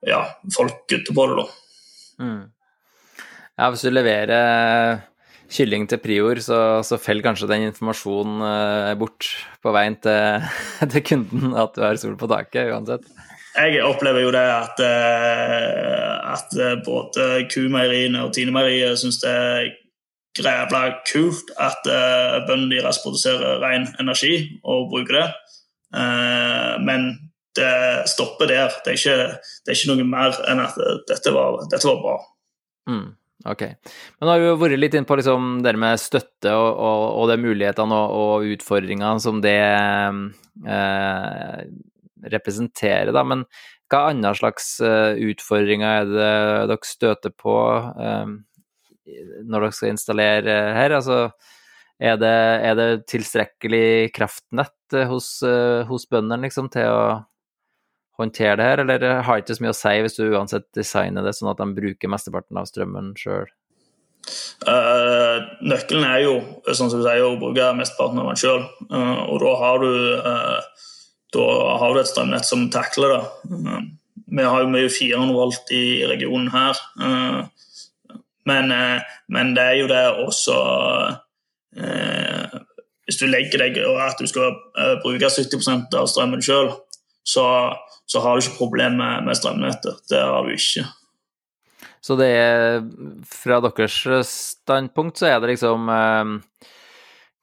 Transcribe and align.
ja, 0.06 0.24
folk 0.54 0.84
gutter 0.88 1.16
på 1.16 1.26
det, 1.30 1.36
da. 1.42 1.46
Mm. 2.20 2.42
Ja, 3.60 3.68
hvis 3.68 3.84
du 3.84 3.90
leverer 3.92 5.00
kylling 5.50 5.88
til 5.90 6.00
prior, 6.02 6.38
så, 6.44 6.58
så 6.86 6.98
faller 7.00 7.26
kanskje 7.26 7.48
den 7.50 7.66
informasjonen 7.68 8.44
uh, 8.44 8.92
bort 9.00 9.26
på 9.62 9.74
veien 9.74 9.98
til, 10.02 10.46
til, 10.92 11.04
kunden 11.06 11.56
at 11.58 11.74
du 11.76 11.84
har 11.84 11.98
sol 12.00 12.16
på 12.20 12.30
taket, 12.30 12.70
uansett. 12.72 13.04
Jeg 13.50 13.82
opplever 13.82 14.22
jo 14.22 14.30
det 14.32 14.46
at, 14.46 14.78
uh, 14.78 16.32
at 16.36 16.54
eh, 16.54 16.76
både 16.86 17.48
kumeieriene 17.50 18.22
og 18.22 18.34
Tine-meieriet 18.36 19.00
syns 19.00 19.18
det 19.24 19.32
er 19.34 19.70
grævla 20.38 20.84
kult 21.10 21.50
at 21.58 21.82
bøndene 22.46 22.78
deres 22.78 23.00
produserer 23.02 23.58
ren 23.58 23.88
energi 23.98 24.60
og 24.62 24.86
bruker 24.92 25.16
det. 25.16 25.24
men 26.86 27.08
det 27.60 28.10
stopper 28.10 28.50
der. 28.50 28.74
Det 28.84 28.94
er, 28.94 28.98
ikke, 28.98 29.54
det 29.64 29.72
er 29.72 29.78
ikke 29.78 29.94
noe 29.94 30.10
mer 30.10 30.36
enn 30.50 30.62
at 30.64 30.76
dette 31.08 31.34
var, 31.36 31.62
dette 31.70 31.86
var 31.86 32.04
bra. 32.04 32.18
Mm. 32.90 33.08
Ok. 33.48 33.62
Men 33.62 34.26
nå 34.26 34.32
har 34.34 34.42
vi 34.42 34.48
jo 34.50 34.56
vært 34.60 34.80
litt 34.80 34.96
inn 34.98 35.06
på 35.08 35.16
liksom 35.16 35.60
det 35.64 35.72
med 35.80 36.00
støtte 36.00 36.52
og, 36.52 36.70
og, 36.76 37.04
og 37.22 37.30
de 37.30 37.38
mulighetene 37.40 37.96
og, 37.96 38.16
og, 38.20 38.48
utfordringene 38.56 39.22
som 39.24 39.40
det 39.44 39.56
eh, 40.68 41.62
representerer, 42.34 43.12
da. 43.16 43.24
Men 43.24 43.46
hva 43.90 44.10
andre 44.12 44.34
slags 44.38 44.76
uh, 44.84 45.16
utfordringer 45.18 46.04
er 46.04 46.10
det 46.10 46.34
dere 46.70 46.86
støter 46.86 47.32
på 47.34 47.54
eh, 47.74 48.34
når 49.42 49.64
dere 49.64 49.74
skal 49.74 49.94
installere 49.94 50.58
her? 50.76 50.94
Altså, 51.00 51.24
er 52.00 52.20
det, 52.20 52.36
er 52.68 52.76
det 52.78 52.90
tilstrekkelig 53.10 54.12
kraftnett 54.14 55.00
hos, 55.10 55.32
uh, 55.42 55.82
hos 55.88 56.06
bøndene 56.12 56.46
liksom, 56.46 56.70
til 56.72 56.92
å 56.92 57.02
håndtere 58.22 58.58
det 58.60 58.66
her, 58.66 58.82
eller 58.84 59.06
har 59.26 59.38
det 59.38 59.44
ikke 59.44 59.56
så 59.58 59.64
mye 59.64 59.74
å 59.74 59.80
si 59.80 59.94
hvis 60.04 60.18
du 60.18 60.24
uansett 60.28 60.68
designer 60.76 61.26
det 61.26 61.34
sånn 61.38 61.52
at 61.52 61.60
de 61.60 61.68
bruker 61.76 62.12
mesteparten 62.12 62.60
av 62.60 62.68
strømmen 62.70 63.14
sjøl? 63.18 63.48
Uh, 64.66 64.72
eh, 64.72 65.36
nøkkelen 65.64 66.04
er 66.04 66.20
jo 66.26 66.34
sånn 66.68 66.90
som 66.92 67.00
du 67.00 67.06
sier, 67.06 67.22
å 67.24 67.38
bruke 67.40 67.70
mesteparten 67.76 68.20
av 68.20 68.30
den 68.30 68.40
sjøl. 68.40 68.66
Uh, 68.90 68.98
eh, 68.98 69.22
og 69.32 69.40
da 69.42 69.54
har, 69.62 69.84
du, 69.84 69.94
uh, 70.26 70.90
da 71.36 71.46
har 71.80 71.94
du 71.94 72.02
et 72.02 72.10
strømnett 72.10 72.48
som 72.48 72.68
takler 72.72 73.16
det. 73.16 73.22
vi 74.30 74.44
har 74.44 74.62
jo 74.62 74.72
mye 74.74 74.92
400 74.92 75.34
volt 75.34 75.72
i 75.74 75.84
regionen 76.10 76.52
her. 76.52 76.78
Men, 78.48 78.72
men, 79.28 79.50
det 79.54 79.62
er 79.62 79.74
jo 79.78 79.86
det 79.86 80.04
også 80.24 80.54
Hvis 83.04 83.18
du 83.20 83.26
legger 83.28 83.62
deg 83.62 83.76
og 83.84 83.98
at 84.02 84.18
du 84.18 84.26
skal 84.26 84.56
bruke 85.04 85.28
70% 85.28 85.94
av 85.98 86.08
strømmen 86.10 86.42
sjøl, 86.42 86.72
så 87.26 87.44
så 88.10 88.22
har 88.24 88.36
du 88.36 88.42
ikke 88.42 88.58
problemer 88.58 89.22
med, 89.22 89.38
strømnettet. 89.38 90.02
Det 90.10 90.18
har 90.18 90.46
du 90.46 90.56
ikke. 90.56 90.86
Så 92.00 92.16
det 92.18 92.30
er 92.32 92.82
Fra 93.28 93.60
deres 93.62 94.00
standpunkt 94.32 95.20
så 95.20 95.28
er 95.30 95.40
det 95.40 95.52
liksom 95.52 95.88
eh, 95.94 96.66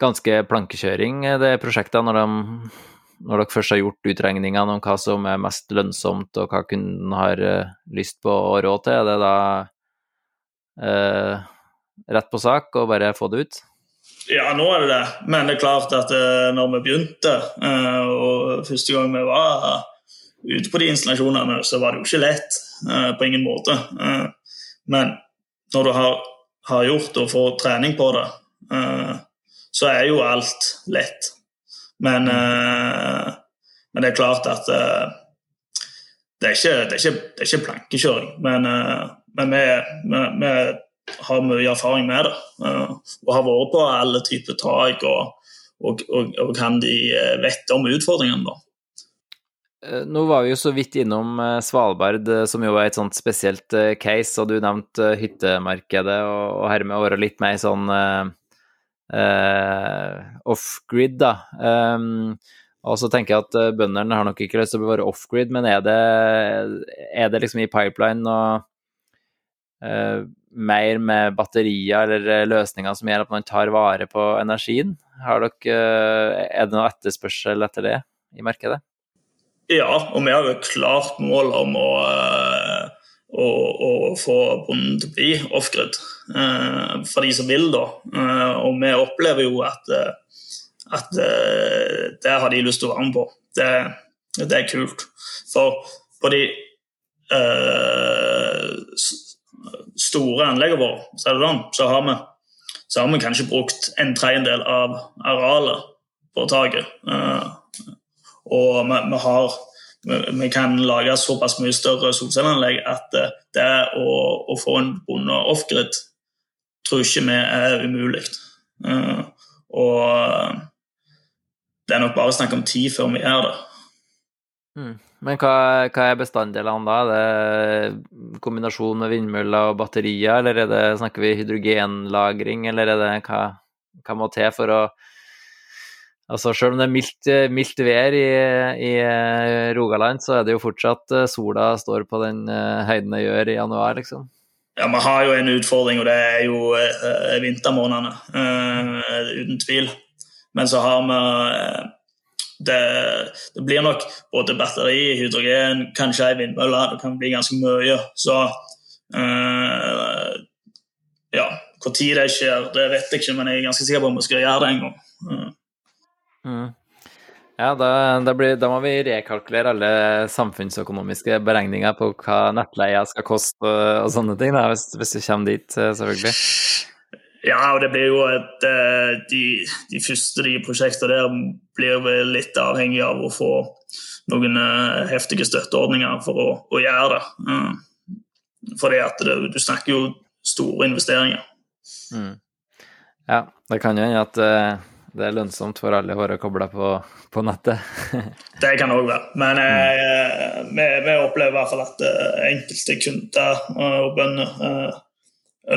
ganske 0.02 0.42
plankekjøring, 0.50 1.24
det 1.42 1.58
prosjektet, 1.62 2.04
når, 2.06 2.20
de, 2.20 2.72
når 3.26 3.44
dere 3.44 3.54
først 3.54 3.74
har 3.74 3.82
gjort 3.82 4.12
utregningene 4.12 4.78
om 4.78 4.84
hva 4.84 4.98
som 5.02 5.26
er 5.30 5.40
mest 5.42 5.72
lønnsomt, 5.74 6.36
og 6.38 6.52
hva 6.52 6.64
kunden 6.68 7.16
har 7.16 7.42
eh, 7.42 7.74
lyst 7.96 8.20
på 8.26 8.34
og 8.34 8.60
råd 8.66 8.86
til. 8.90 8.98
Er 8.98 9.08
det 9.08 9.18
da 9.24 9.38
eh, 10.84 11.48
rett 12.18 12.32
på 12.34 12.42
sak 12.42 12.76
og 12.76 12.92
bare 12.92 13.16
få 13.18 13.32
det 13.32 13.46
ut? 13.46 13.62
Ja, 14.32 14.52
nå 14.56 14.66
er 14.74 14.84
det 14.84 14.90
det. 14.92 15.04
Men 15.32 15.48
det 15.48 15.56
er 15.56 15.64
klart 15.64 15.94
at 15.96 16.12
eh, 16.12 16.50
når 16.56 16.74
vi 16.76 16.88
begynte, 16.90 17.38
eh, 17.64 18.02
og 18.08 18.66
første 18.68 18.96
gang 18.96 19.14
vi 19.16 19.24
var 19.28 19.86
ute 20.48 20.72
på 20.72 20.80
de 20.82 20.90
installasjonene 20.92 21.60
så 21.68 21.80
var 21.82 21.94
det 21.94 22.02
jo 22.02 22.08
ikke 22.08 22.24
lett. 22.24 22.58
Uh, 22.86 23.18
på 23.18 23.26
ingen 23.26 23.44
måte. 23.44 23.74
Uh, 24.00 24.28
men 24.88 25.16
når 25.74 25.84
du 25.84 25.92
har, 25.96 26.20
har, 26.70 26.84
gjort 26.86 27.18
og 27.24 27.32
får 27.32 27.56
trening 27.64 27.96
på 27.98 28.12
det, 28.16 28.28
uh, 28.74 29.16
så 29.74 29.90
er 29.92 30.10
jo 30.12 30.22
alt 30.26 30.68
lett. 30.94 31.34
Men, 32.00 32.30
men 32.30 34.04
det 34.04 34.12
er 34.12 34.18
klart 34.18 34.46
at 34.46 34.68
det 34.70 36.46
er, 36.46 36.54
ikke, 36.54 36.74
det, 36.86 36.94
er 36.94 37.00
ikke, 37.00 37.14
det 37.34 37.42
er 37.42 37.48
ikke, 37.48 37.64
plankekjøring. 37.66 38.28
Men, 38.46 38.68
men 39.34 39.56
vi, 39.56 39.64
vi, 40.06 40.22
vi, 40.44 40.52
har 41.26 41.42
mye 41.42 41.72
erfaring 41.72 42.06
med 42.06 42.30
det. 42.30 42.36
og 43.26 43.34
har 43.34 43.48
vært 43.48 43.74
på 43.74 43.82
alle 43.90 44.22
typer 44.30 44.60
tak 44.62 45.08
og, 45.10 45.50
og, 45.82 46.06
og, 46.06 46.38
og 46.46 46.54
kan 46.58 46.78
de 46.86 46.94
vet 47.42 47.74
om 47.74 47.90
utfordringene. 47.90 48.46
da. 48.46 48.58
Eh, 49.86 50.06
nå 50.10 50.24
var 50.26 50.44
vi 50.44 50.50
jo 50.50 50.58
så 50.58 50.72
vidt 50.74 50.96
innom 50.98 51.38
eh, 51.40 51.60
Svalbard, 51.62 52.28
eh, 52.34 52.46
som 52.50 52.64
jo 52.66 52.74
er 52.80 52.90
et 52.90 52.98
sånt 52.98 53.14
spesielt 53.18 53.76
case, 54.02 54.34
og 54.42 54.50
du 54.50 54.58
nevnte 54.64 55.12
hyttemarkedet, 55.22 56.18
og, 56.26 56.66
hermed 56.72 56.98
året 56.98 57.22
litt 57.22 57.38
mer 57.44 57.60
sånn 57.62 57.86
uh, 57.94 58.26
off-grid, 60.50 61.20
da. 61.22 61.34
Um, 61.62 62.34
og 62.88 62.98
så 63.00 63.10
tenker 63.12 63.36
jeg 63.36 63.46
at 63.46 63.78
bøndene 63.78 64.18
har 64.18 64.26
nok 64.28 64.42
ikke 64.44 64.60
lyst 64.62 64.74
til 64.76 64.84
å 64.84 64.90
være 64.90 65.06
off-grid, 65.06 65.54
men 65.54 65.68
er 65.70 65.86
det, 65.86 66.00
er 67.14 67.30
det, 67.32 67.44
liksom 67.44 67.62
i 67.64 67.70
pipeline 67.72 68.26
og 68.32 68.66
uh, 69.86 70.26
mer 70.58 71.02
med 71.04 71.36
batterier 71.38 72.16
eller 72.18 72.50
løsninger 72.50 72.96
som 72.98 73.10
gjør 73.12 73.28
at 73.28 73.34
man 73.36 73.46
tar 73.46 73.74
vare 73.76 74.08
på 74.10 74.30
energien? 74.42 74.96
Dere, 75.22 75.52
er 76.48 76.66
det 76.66 76.74
noe 76.74 76.90
etterspørsel 76.90 77.68
etter 77.68 77.92
det 77.92 77.98
i 78.38 78.46
markedet? 78.46 78.82
Ja, 79.68 79.90
og 80.16 80.24
vi 80.24 80.32
har 80.32 80.48
et 80.48 80.70
klart 80.72 81.18
mål 81.20 81.52
om 81.56 81.74
å, 81.76 81.88
eh, 82.08 82.86
å, 83.36 83.48
å 83.88 83.90
få 84.20 84.38
bonden 84.68 85.02
til 85.02 85.10
å 85.10 85.16
bli 85.18 85.32
off-grid, 85.60 85.98
eh, 86.32 86.94
for 87.10 87.28
de 87.28 87.34
som 87.36 87.52
vil, 87.52 87.68
da. 87.74 87.84
Eh, 88.08 88.54
og 88.64 88.80
vi 88.80 88.94
opplever 88.96 89.44
jo 89.44 89.60
at, 89.68 89.92
at 90.96 91.12
det 91.12 92.38
har 92.40 92.48
de 92.54 92.64
lyst 92.64 92.80
til 92.84 92.92
å 92.92 92.96
være 92.96 93.10
med 93.10 93.18
på. 93.18 93.26
Det, 93.60 93.72
det 94.46 94.62
er 94.62 94.72
kult. 94.72 95.04
For 95.52 95.84
på 96.22 96.32
de 96.34 96.42
uh, 97.34 98.74
store 99.98 100.48
anleggene 100.52 100.82
våre, 100.82 101.06
så, 101.20 101.36
sånn, 101.42 101.62
så, 101.76 101.90
har 101.92 102.06
vi, 102.08 102.16
så 102.88 103.04
har 103.04 103.12
vi 103.14 103.22
kanskje 103.22 103.48
brukt 103.52 103.92
en 104.02 104.16
tredjedel 104.18 104.64
av 104.64 104.98
arealet 105.28 105.88
på 106.38 106.48
taket. 106.52 106.90
Uh, 107.08 107.58
og 108.54 108.84
vi, 108.90 109.00
vi 109.12 109.24
har 109.24 109.58
vi 110.08 110.50
kan 110.54 110.78
lage 110.88 111.18
såpass 111.20 111.58
mye 111.60 111.74
større 111.76 112.14
solcelleanlegg 112.16 112.78
at 112.88 113.16
det 113.58 113.72
å, 113.98 114.12
å 114.48 114.56
få 114.62 114.78
en 114.80 114.92
bonde 115.08 115.40
off-grid 115.52 115.98
tror 116.88 117.04
ikke 117.04 117.26
vi 117.28 117.36
er 117.36 117.84
umulig. 117.84 118.24
Uh, 118.86 119.26
og 119.76 120.62
det 121.88 121.98
er 121.98 122.04
nok 122.04 122.16
bare 122.16 122.36
snakk 122.36 122.56
om 122.56 122.64
tid 122.68 122.94
før 122.94 123.12
vi 123.16 123.24
gjør 123.24 123.50
det. 123.50 123.58
Mm. 124.78 124.96
Men 125.28 125.40
hva, 125.42 125.54
hva, 125.90 126.04
er 126.06 126.20
bestanddelene 126.20 126.86
da? 126.86 126.98
Er 127.02 127.92
det 127.92 128.40
kombinasjon 128.44 129.02
med 129.02 129.12
vindmøller 129.12 129.72
og 129.72 129.80
batterier, 129.80 130.44
eller 130.44 130.64
er 130.64 130.70
det, 130.70 130.84
snakker 131.02 131.24
vi 131.24 131.36
hydrogenlagring, 131.40 132.68
eller 132.70 132.94
er 132.94 133.02
det 133.02 133.14
hva, 133.26 133.42
hva 134.06 134.18
må 134.20 134.30
til 134.34 134.52
for 134.54 134.74
å 134.76 134.82
Altså 136.28 136.52
Selv 136.54 136.76
om 136.76 136.82
det 136.82 136.88
er 136.88 136.92
mildt, 136.92 137.30
mildt 137.56 137.80
vær 137.88 138.16
i, 138.16 138.26
i, 138.84 138.94
Rogaland, 139.78 140.20
så 140.24 140.40
er 140.40 140.48
det 140.48 140.58
jo 140.58 140.64
fortsatt 140.64 141.14
eh, 141.16 141.28
sola 141.32 141.70
står 141.80 142.04
på 142.10 142.20
den 142.26 142.42
eh, 142.52 142.84
høyden 142.90 143.16
det 143.16 143.22
gjør 143.24 143.52
i 143.54 143.56
januar, 143.56 143.96
liksom. 143.96 144.26
Ja, 144.78 144.90
Vi 144.92 145.00
har 145.06 145.24
jo 145.24 145.38
en 145.38 145.54
utfordring, 145.56 146.02
og 146.02 146.06
det 146.06 146.14
er 146.14 146.44
jo 146.46 146.58
uh, 146.76 147.38
vintermånedene. 147.42 148.12
Uh, 148.30 149.00
uten 149.40 149.58
tvil. 149.64 149.88
Men 150.54 150.68
så 150.70 150.84
har 150.84 151.00
vi 151.08 151.16
uh, 151.16 151.88
det, 152.68 152.78
det, 153.56 153.64
blir 153.66 153.82
nok 153.82 154.06
både 154.34 154.54
batteri, 154.60 155.16
hydrogen, 155.18 155.88
kanskje 155.98 156.28
ei 156.28 156.38
vindmølle. 156.44 156.84
Det 156.92 157.02
kan 157.02 157.18
bli 157.18 157.34
ganske 157.34 157.58
mye. 157.58 157.98
Så 158.14 158.38
ja, 161.34 161.48
Når 161.86 161.94
det 162.20 162.32
skjer, 162.36 162.70
det 162.74 162.90
vet 162.92 163.14
jeg 163.14 163.22
ikke, 163.22 163.38
men 163.38 163.48
jeg 163.48 163.62
er 163.62 163.70
ganske 163.70 163.86
sikker 163.88 164.04
på 164.04 164.12
om 164.12 164.20
vi 164.20 164.28
skal 164.28 164.44
gjøre 164.44 164.60
det 164.62 164.70
en 164.74 164.84
gang. 164.84 165.56
Mm. 166.48 166.68
Ja, 167.58 167.72
da, 167.74 168.20
da, 168.22 168.34
blir, 168.38 168.54
da, 168.62 168.68
må 168.70 168.78
vi 168.84 169.00
rekalkulere 169.08 169.72
alle 169.74 169.90
samfunnsøkonomiske 170.30 171.40
beregninger 171.42 171.96
på 171.98 172.12
hva 172.22 172.52
nettleia 172.54 173.02
skal 173.10 173.26
koste 173.26 173.66
og, 173.66 174.04
og 174.04 174.12
sånne 174.14 174.36
ting, 174.38 174.54
da, 174.54 174.68
hvis, 174.70 174.92
hvis 174.94 175.16
du 175.16 175.24
kommer 175.24 175.50
dit, 175.50 175.66
eh, 175.74 175.90
selvfølgelig. 175.98 176.34
Ja, 177.48 177.58
og 177.74 177.82
det 177.82 177.90
blir 177.94 178.12
jo 178.12 178.20
et 178.28 178.66
eh, 178.68 179.10
De, 179.32 179.42
de 179.90 180.02
første 180.04 180.44
de 180.46 180.54
prosjektene 180.66 181.16
der 181.16 181.40
blir 181.78 182.04
vel 182.06 182.34
litt 182.36 182.58
avhengig 182.62 183.02
av 183.06 183.24
å 183.26 183.32
få 183.34 183.52
noen 184.30 184.60
eh, 184.62 185.08
heftige 185.10 185.48
støtteordninger 185.48 186.22
for 186.26 186.44
å, 186.44 186.48
å 186.70 186.82
gjøre 186.84 187.18
det. 187.18 187.24
Fordi 188.78 189.00
at 189.02 189.24
det, 189.24 189.40
du 189.56 189.58
snakker 189.64 189.96
jo 189.96 190.04
store 190.46 190.92
investeringer. 190.92 191.42
Mm. 192.14 192.36
Ja, 193.32 193.42
det 193.72 193.82
kan 193.82 193.98
jo 193.98 194.06
hende 194.06 194.22
at 194.28 194.38
det 195.16 195.28
er 195.28 195.36
lønnsomt 195.36 195.80
for 195.82 195.96
alle 195.96 196.16
å 196.16 196.20
være 196.20 196.38
kobla 196.42 196.68
på, 196.72 196.92
på, 197.34 197.44
nettet. 197.46 197.82
det 198.62 198.74
kan 198.80 198.92
det 198.92 199.00
òg 199.00 199.10
være. 199.10 199.32
Men 199.40 199.60
eh, 199.62 200.62
vi, 200.70 200.88
vi, 201.06 201.18
opplever 201.24 201.54
i 201.54 201.58
hvert 201.58 201.72
fall 201.72 201.84
at 201.86 202.04
eh, 202.06 202.48
enkelte 202.52 202.98
kunder 203.02 203.62
eh, 203.74 204.00
og 204.04 204.18
bønder 204.18 204.98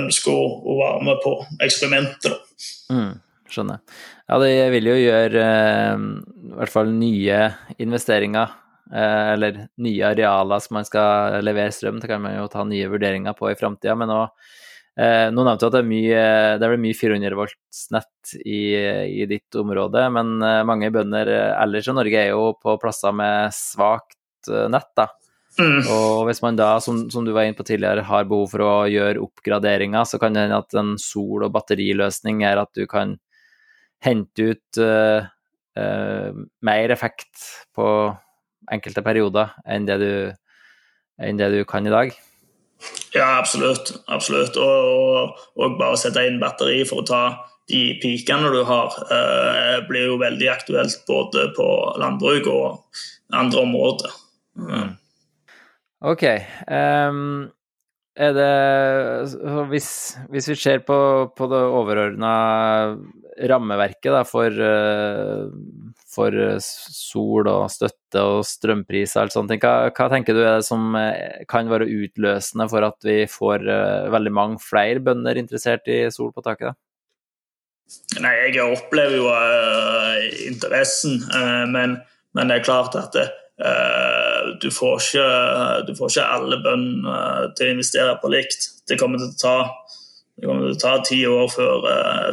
ønsker 0.01 0.35
å, 0.35 0.47
å, 0.61 0.79
være 0.81 1.05
med 1.09 1.21
på 1.25 1.35
eksperimentet. 1.67 2.65
Mm, 2.93 3.13
skjønner. 3.51 3.83
Ja, 4.31 4.39
det 4.43 4.53
vil 4.77 4.91
jo 4.93 4.99
gjøre 4.99 5.45
eh, 5.47 6.09
i 6.51 6.57
hvert 6.59 6.75
fall 6.75 6.95
nye 6.97 7.45
investeringer. 7.79 8.57
Eller 8.91 9.69
nye 9.79 10.09
arealer 10.09 10.59
som 10.65 10.75
man 10.75 10.87
skal 10.89 11.37
levere 11.47 11.71
strøm 11.71 12.01
til, 12.03 12.11
kan 12.11 12.25
man 12.25 12.33
jo 12.35 12.49
ta 12.51 12.65
nye 12.67 12.89
vurderinger 12.91 13.37
på 13.39 13.47
i 13.47 13.55
framtida. 13.55 13.95
Men 13.95 14.11
òg 14.11 14.33
Eh, 14.99 15.29
nå 15.31 15.45
nevnte 15.47 15.63
du 15.63 15.69
at 15.69 15.77
det 15.77 15.83
er 15.85 15.89
mye, 15.89 16.25
det 16.59 16.67
er 16.67 16.81
mye 16.83 16.99
400 16.99 17.37
volts 17.39 17.85
nett 17.95 18.33
i, 18.43 18.75
i, 18.75 19.27
ditt 19.31 19.55
område, 19.57 20.03
men 20.13 20.35
eh, 20.43 20.63
mange 20.67 20.91
bønder 20.93 21.31
ellers 21.31 21.89
i 21.89 21.95
Norge 21.95 22.19
er 22.21 22.33
jo 22.33 22.51
på 22.59 22.75
plasser 22.83 23.15
med 23.17 23.55
svakt 23.55 24.51
eh, 24.51 24.67
nett. 24.73 24.91
da. 24.99 25.07
Mm. 25.59 25.83
Og 25.93 26.25
hvis 26.29 26.43
man 26.45 26.59
da, 26.59 26.73
som, 26.83 27.03
som, 27.13 27.25
du 27.27 27.33
var 27.37 27.47
inne 27.47 27.59
på 27.59 27.67
tidligere, 27.67 28.05
har 28.07 28.29
behov 28.29 28.53
for 28.53 28.65
å 28.65 28.75
gjøre 28.91 29.23
oppgraderinger, 29.23 30.07
så 30.09 30.21
kan 30.23 30.35
det 30.35 30.47
hende 30.47 30.61
at 30.63 30.77
en 30.79 30.95
sol- 31.01 31.47
og 31.47 31.53
batteriløsning 31.55 32.45
er 32.47 32.63
at 32.63 32.73
du 32.77 32.87
kan 32.91 33.17
hente 34.01 34.55
ut 34.55 34.81
uh, 34.81 35.27
uh, 35.77 36.31
mer 36.65 36.95
effekt 36.95 37.43
på 37.77 37.87
enkelte 38.73 39.05
perioder 39.05 39.53
enn 39.69 39.85
det 39.89 39.99
du, 40.01 40.13
enn 41.21 41.41
det 41.41 41.51
du 41.53 41.61
kan 41.69 41.85
i 41.85 41.93
dag. 41.93 42.15
Ja, 43.15 43.39
absolutt. 43.39 43.93
absolutt. 44.07 44.57
Og, 44.57 45.39
og, 45.59 45.79
bare 45.79 45.99
sette 45.99 46.25
inn 46.29 46.41
batteri 46.43 46.83
for 46.89 47.03
å 47.03 47.07
ta 47.09 47.23
de 47.71 47.83
pikene 48.03 48.51
du 48.51 48.65
har, 48.67 48.97
eh, 49.15 49.77
blir 49.87 50.09
jo 50.11 50.19
veldig 50.19 50.49
aktuelt 50.51 51.05
både 51.07 51.51
på 51.55 51.69
landbruk 52.03 52.49
og 52.51 53.01
andre 53.37 53.63
områder. 53.63 54.17
Mm. 54.59 54.93
OK. 56.11 56.25
Um, 56.67 57.51
er 58.21 58.35
det 58.35 58.51
hvis, 59.71 59.91
hvis, 60.33 60.49
vi 60.51 60.57
ser 60.59 60.83
på, 60.85 60.99
på 61.37 61.49
det 61.53 61.61
overordna 61.63 62.33
rammeverket 63.51 64.11
da, 64.13 64.25
for, 64.29 64.51
uh, 64.51 65.47
for 66.11 66.35
eh, 66.35 66.59
sol 66.61 67.49
og 67.51 67.71
støtte 67.73 68.23
og 68.27 68.45
strømpris 68.47 69.15
og 69.17 69.25
alt 69.25 69.37
sånt. 69.37 69.55
Hva, 69.63 69.91
hva, 69.95 70.09
tenker 70.13 70.37
du 70.37 70.43
er 70.43 70.59
det 70.59 70.67
som 70.67 70.95
eh, 70.99 71.43
kan 71.51 71.71
være 71.71 71.89
utløsende 71.89 72.67
for 72.73 72.87
at 72.87 72.99
vi 73.07 73.23
får 73.31 73.67
uh, 73.67 74.11
veldig 74.13 74.33
mange 74.35 74.63
flere 74.63 75.03
bønder 75.05 75.39
interessert 75.41 75.87
i 75.91 76.03
sol 76.15 76.33
på 76.35 76.45
taket? 76.47 76.79
Nei, 78.23 78.33
jeg 78.51 78.63
opplever 78.63 79.19
jo 79.19 79.29
uh, 79.31 80.19
interessen, 80.47 81.21
uh, 81.35 81.67
men, 81.71 82.01
men, 82.35 82.51
det 82.51 82.59
er 82.59 82.67
klart 82.67 82.99
at 82.99 83.15
det, 83.15 83.29
du, 84.63 84.71
får 84.73 85.03
ikke, 85.03 85.25
du, 85.85 85.91
får 85.99 86.15
ikke, 86.15 86.29
alle 86.33 86.57
bønder 86.65 87.51
til 87.59 87.69
å 87.69 87.75
investere 87.75 88.15
på 88.23 88.31
likt. 88.33 88.71
Det 88.89 88.97
kommer 88.97 89.21
til 89.21 89.29
å 89.29 89.37
ta, 89.37 89.57
til 90.41 90.71
å 90.71 90.75
ta 90.81 90.95
ti 91.05 91.21
år 91.29 91.51
før, 91.53 91.85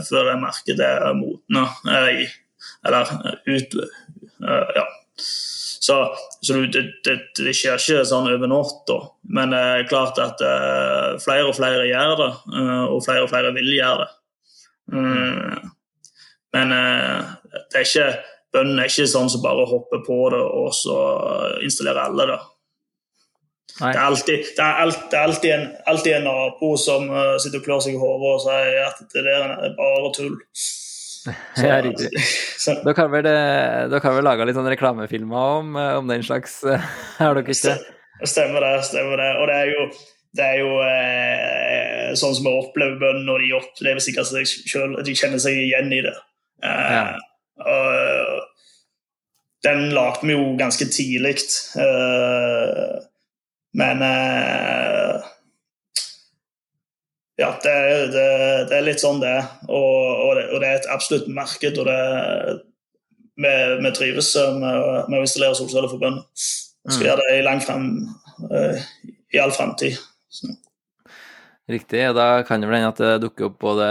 før 0.08 0.30
det 0.32 0.38
markedet 0.46 0.88
er 0.88 1.18
modna 1.20 1.68
eller 2.86 3.14
ut 3.48 3.78
Ja. 4.76 4.86
Så, 5.88 6.16
så 6.42 6.54
det, 6.54 6.82
det, 7.06 7.14
det, 7.38 7.54
skjer 7.56 7.80
ikke 7.80 8.04
sånn 8.08 8.28
over 8.28 8.50
natta. 8.52 8.98
Men 9.32 9.54
det 9.54 9.60
er 9.64 9.86
klart 9.88 10.18
at 10.20 10.42
uh, 10.44 11.16
flere 11.24 11.48
og 11.48 11.56
flere 11.56 11.86
gjør 11.88 12.16
det, 12.20 12.32
uh, 12.58 12.86
og 12.92 13.00
flere 13.06 13.24
og 13.24 13.32
flere 13.32 13.54
vil 13.56 13.70
gjøre 13.72 14.02
det. 14.02 14.10
Uh, 14.92 15.70
men 16.56 16.74
det 16.74 17.80
er 17.80 17.86
ikke 17.86 18.10
bøndene 18.56 18.84
er 18.84 18.92
ikke 18.92 19.06
sånn 19.12 19.30
som 19.30 19.44
bare 19.44 19.68
hopper 19.70 20.00
på 20.04 20.18
det 20.34 20.40
og 20.42 20.70
så 20.76 20.98
installerer 21.64 22.08
alle 22.08 22.28
det. 22.32 22.38
Det 23.78 23.92
er, 23.92 24.02
alltid, 24.02 24.48
det, 24.58 24.64
er 24.64 24.80
alltid, 24.82 25.08
det 25.12 25.18
er 25.20 25.28
alltid, 25.28 25.52
en, 25.54 25.66
alltid 25.92 26.16
en 26.18 26.28
nabo 26.32 26.72
som 26.82 27.12
sitter 27.44 27.62
og 27.62 27.68
klør 27.68 27.84
seg 27.86 27.96
i 27.96 28.02
hodet 28.02 28.32
og 28.32 28.44
sier 28.48 28.80
at 28.88 29.04
det 29.14 29.26
der 29.28 29.52
er 29.54 29.76
bare 29.78 30.12
tull. 30.18 30.40
Så, 31.58 31.66
ja, 31.66 31.78
riktig. 31.86 32.10
Da 32.86 32.94
kan 32.98 33.12
vel, 33.14 33.28
dere 33.28 34.02
kan 34.04 34.16
vel 34.18 34.26
lage 34.28 34.48
litt 34.48 34.58
sånn 34.58 34.70
reklamefilmer 34.72 35.56
om, 35.62 35.78
eh, 35.80 35.94
om 36.00 36.12
den 36.12 36.26
slags, 36.26 36.60
eh, 36.70 36.92
har 37.20 37.38
dere 37.38 37.56
ikke? 37.56 37.78
Stemmer 38.26 38.64
det. 38.66 38.76
stemmer 38.88 39.22
det. 39.22 39.32
Og 39.42 39.50
det 39.50 39.58
er 39.62 39.72
jo, 39.72 39.88
det 40.38 40.50
er 40.52 40.60
jo 40.64 40.74
eh, 40.88 42.12
sånn 42.18 42.36
som 42.38 42.50
vi 42.50 42.58
opplever 42.58 43.00
bøndene 43.02 43.28
når 43.30 43.46
de 43.46 43.56
opplever 43.60 44.04
sikkert 44.04 44.30
seg 44.32 44.50
selv, 44.50 45.00
de 45.06 45.18
kjenner 45.18 45.42
seg 45.42 45.60
igjen 45.68 45.94
i 45.94 46.04
det. 46.06 46.16
Eh, 46.66 46.94
ja. 46.98 47.08
og, 47.64 48.46
den 49.66 49.90
lagde 49.92 50.28
vi 50.28 50.36
jo 50.36 50.52
ganske 50.60 50.86
tidlig. 50.94 51.38
Eh, 51.82 52.98
men 53.78 54.04
eh, 54.06 55.26
ja, 57.38 57.52
det, 57.64 57.74
det, 58.14 58.30
det, 58.70 58.78
er 58.78 58.86
litt 58.86 59.02
sånn 59.02 59.22
det 59.22 59.30
er. 59.30 59.50
Og, 59.70 59.98
og, 60.26 60.32
det, 60.40 60.48
og 60.50 60.64
det 60.64 60.70
er 60.70 60.80
et 60.80 60.90
absolutt 60.90 61.28
marked. 61.30 61.78
og 61.78 61.86
det, 61.86 61.98
vi, 63.38 63.52
vi 63.84 63.92
trives 63.94 64.32
med, 64.58 64.80
med, 65.10 65.20
å 65.20 65.26
installere 65.26 65.58
solceller 65.60 65.92
for 65.92 66.02
bønder. 66.02 66.26
Vi 66.88 66.96
skal 66.96 67.04
mm. 67.04 67.10
gjøre 67.12 67.28
det 67.28 67.36
i 67.38 67.46
lang 67.46 67.62
frem, 67.62 67.86
uh, 68.50 69.14
i 69.36 69.42
all 69.44 69.54
framtid. 69.54 70.00
Riktig. 71.70 72.02
Da 72.18 72.28
kan 72.48 72.64
det 72.64 72.72
vel 72.72 72.80
hende 72.80 72.94
at 72.96 73.04
det 73.04 73.14
dukker 73.28 73.52
opp 73.52 73.60
både 73.62 73.88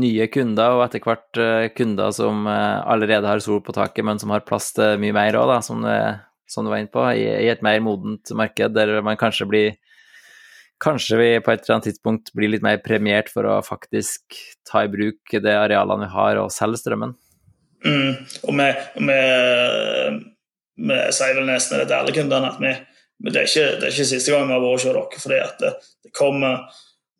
nye 0.00 0.28
kunder 0.32 0.78
og 0.78 0.86
etter 0.86 1.02
hvert 1.04 1.40
eh, 1.42 1.66
kunder 1.76 2.12
som 2.16 2.46
eh, 2.48 2.76
allerede 2.88 3.28
har 3.28 3.42
sol 3.44 3.58
på 3.60 3.74
taket, 3.76 4.06
men 4.06 4.22
som 4.22 4.32
har 4.32 4.46
plass 4.46 4.70
til 4.72 4.96
mye 5.02 5.12
mer 5.12 5.36
òg, 5.36 5.50
som, 5.66 5.82
som, 6.48 6.64
du 6.64 6.70
var 6.72 6.80
inne 6.80 6.92
på, 6.94 7.02
i, 7.12 7.26
i 7.42 7.50
et 7.52 7.60
mer 7.66 7.82
modent 7.84 8.32
marked 8.38 8.78
der 8.78 9.02
man 9.04 9.20
kanskje 9.20 9.48
blir 9.50 9.74
kanskje 10.82 11.18
vi 11.20 11.30
på 11.40 11.52
et 11.52 11.62
eller 11.62 11.76
annet 11.76 11.90
tidspunkt 11.90 12.32
blir 12.36 12.50
litt 12.52 12.64
mer 12.64 12.80
premiert 12.84 13.30
for 13.32 13.46
å 13.48 13.60
faktisk 13.64 14.38
ta 14.68 14.84
i 14.86 14.90
bruk 14.92 15.34
de 15.34 15.54
arealene 15.54 16.08
vi 16.08 16.14
har, 16.16 16.40
og 16.42 16.52
selge 16.54 16.82
strømmen. 16.82 17.14
Mm, 17.82 18.14
og 18.46 18.54
vi, 18.58 18.68
med, 19.08 20.22
vi 20.78 21.00
sier 21.14 21.34
vel 21.38 21.48
nesten 21.50 21.80
det 21.80 21.88
til 21.88 21.98
alle 21.98 22.14
kundene 22.14 22.52
at 22.52 22.60
vi, 22.62 22.72
det, 23.28 23.34
er 23.34 23.48
ikke, 23.48 23.66
det 23.80 23.88
er 23.88 23.94
ikke 23.94 24.08
siste 24.12 24.34
gang 24.34 24.46
vi 24.48 24.54
har 24.54 24.62
vært 24.62 24.78
hos 24.78 24.86
dere. 24.88 25.22
fordi 25.24 25.42
at 25.42 25.62
det, 25.62 25.72
det 26.06 26.14
kommer 26.16 26.62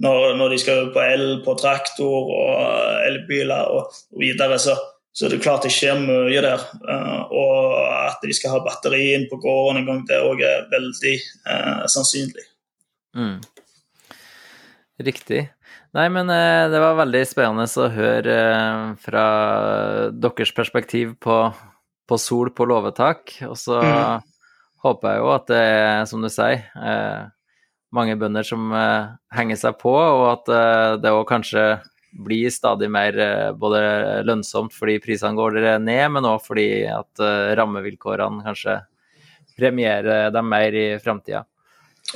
når, 0.02 0.36
når, 0.38 0.54
de 0.54 0.62
skal 0.62 0.88
på 0.94 1.02
el 1.02 1.26
på 1.44 1.54
traktor 1.60 2.32
og 2.34 3.04
elbiler 3.06 3.70
og, 3.70 3.98
og 4.10 4.22
videre, 4.22 4.58
så, 4.58 4.74
så 5.14 5.28
det 5.30 5.38
er 5.38 5.44
klart 5.44 5.66
det 5.66 5.74
skjer 5.74 6.00
mye 6.02 6.42
der. 6.42 6.64
Uh, 6.82 7.20
og 7.30 7.76
at 8.08 8.24
de 8.26 8.34
skal 8.34 8.56
ha 8.56 8.64
batteri 8.64 9.12
inn 9.14 9.28
på 9.30 9.38
gården 9.42 9.82
en 9.82 9.90
gang, 9.90 10.02
det 10.08 10.18
er 10.18 10.26
òg 10.26 10.42
veldig 10.72 11.14
uh, 11.46 11.84
sannsynlig. 11.92 12.48
Mm. 13.14 13.38
Riktig. 15.02 15.42
Nei, 15.96 16.06
men 16.12 16.30
uh, 16.30 16.70
det 16.72 16.80
var 16.82 16.98
veldig 17.02 17.22
spennende 17.28 17.66
å 17.66 17.90
høre 17.92 18.38
fra 19.02 19.26
deres 20.14 20.54
perspektiv 20.56 21.16
på, 21.22 21.38
på 22.08 22.18
sol 22.20 22.52
på 22.54 22.66
låvetak. 22.68 23.36
Og 23.48 23.56
så 23.60 23.78
mm. 23.82 24.26
håper 24.86 25.14
jeg 25.14 25.22
jo 25.22 25.30
at 25.36 25.48
det 25.50 25.62
er, 25.62 26.04
som 26.10 26.24
du 26.24 26.30
sier, 26.32 26.64
mange 27.92 28.16
bønder 28.16 28.46
som 28.46 28.72
henger 29.36 29.58
seg 29.60 29.76
på, 29.82 29.92
og 29.92 30.28
at 30.30 30.52
det 31.02 31.12
òg 31.12 31.26
kanskje 31.28 31.66
blir 32.12 32.50
stadig 32.50 32.90
mer 32.90 33.18
eh, 33.18 33.52
både 33.52 33.80
lønnsomt 34.26 34.74
fordi 34.76 34.98
prisene 35.02 35.36
går 35.36 35.58
ned, 35.80 36.04
men 36.12 36.28
òg 36.28 36.42
fordi 36.44 36.84
at 36.90 37.22
eh, 37.22 37.52
rammevilkårene 37.58 38.44
kanskje 38.44 38.78
premierer 39.56 40.30
dem 40.32 40.48
mer 40.48 40.76
i 40.76 40.86
framtida. 41.02 41.44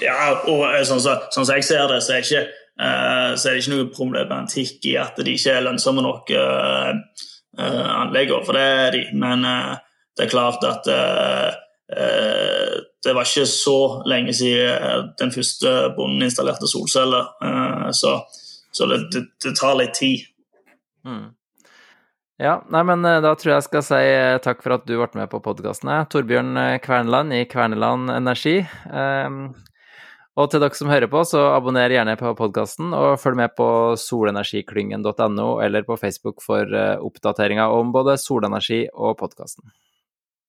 Ja, 0.02 0.16
og 0.44 0.66
eh, 0.68 0.82
sånn 0.84 1.00
som 1.00 1.16
så, 1.16 1.32
sånn 1.32 1.48
så 1.48 1.58
jeg 1.58 1.68
ser 1.68 1.86
det, 1.92 2.02
så 2.04 2.16
er, 2.16 2.26
ikke, 2.26 2.44
så 2.76 3.48
er 3.48 3.54
det 3.54 3.62
ikke 3.62 3.72
noe 3.72 3.88
problematikk 3.88 4.84
i 4.90 4.98
at 5.00 5.16
de 5.24 5.32
ikke 5.32 5.54
er 5.56 5.62
lønnsomme 5.64 6.02
nok, 6.04 6.28
uh, 6.36 6.90
uh, 7.56 7.86
anleggene, 8.02 8.44
for 8.44 8.52
det 8.52 8.64
er 8.66 8.90
de. 8.92 9.00
Men 9.16 9.46
det 9.46 10.26
er 10.26 10.32
klart 10.32 10.64
at 10.68 10.84
det 13.06 13.14
var 13.16 13.24
ikke 13.24 13.46
så 13.48 13.78
lenge 14.04 14.34
siden 14.36 15.08
den 15.16 15.32
første 15.32 15.72
bonden 15.96 16.26
installerte 16.28 16.68
solceller. 16.68 17.30
så 17.96 18.18
så 18.76 18.86
det, 18.86 18.98
det, 19.12 19.24
det 19.44 19.56
tar 19.56 19.76
litt 19.78 19.94
tid. 19.96 20.26
Mm. 21.06 21.30
Ja, 22.36 22.58
nei, 22.68 22.82
men 22.84 23.04
eh, 23.08 23.22
da 23.24 23.32
tror 23.32 23.54
jeg 23.54 23.56
jeg 23.62 23.68
skal 23.70 23.84
si 23.86 24.00
eh, 24.10 24.36
takk 24.44 24.60
for 24.60 24.76
at 24.76 24.84
du 24.84 24.98
ble 24.98 25.08
med 25.16 25.30
på 25.32 25.40
podkasten. 25.40 25.88
Torbjørn 26.12 26.60
eh, 26.60 26.76
Kverneland 26.84 27.32
i 27.32 27.46
Kverneland 27.48 28.12
Energi. 28.12 28.58
Og 30.36 30.50
til 30.52 30.60
dere 30.60 30.76
som 30.76 30.90
hører 30.92 31.08
på, 31.08 31.22
så 31.24 31.46
abonner 31.54 31.94
gjerne 31.94 32.16
på 32.20 32.34
podkasten, 32.36 32.92
og 32.92 33.16
følg 33.22 33.38
med 33.40 33.54
på 33.56 33.68
solenergiklyngen.no 34.02 35.48
eller 35.64 35.86
på 35.88 35.96
Facebook 35.96 36.44
for 36.44 36.76
oppdateringer 37.00 37.72
om 37.72 37.94
både 37.94 38.18
solenergi 38.20 38.84
og 38.92 39.16
podkasten. 39.22 39.72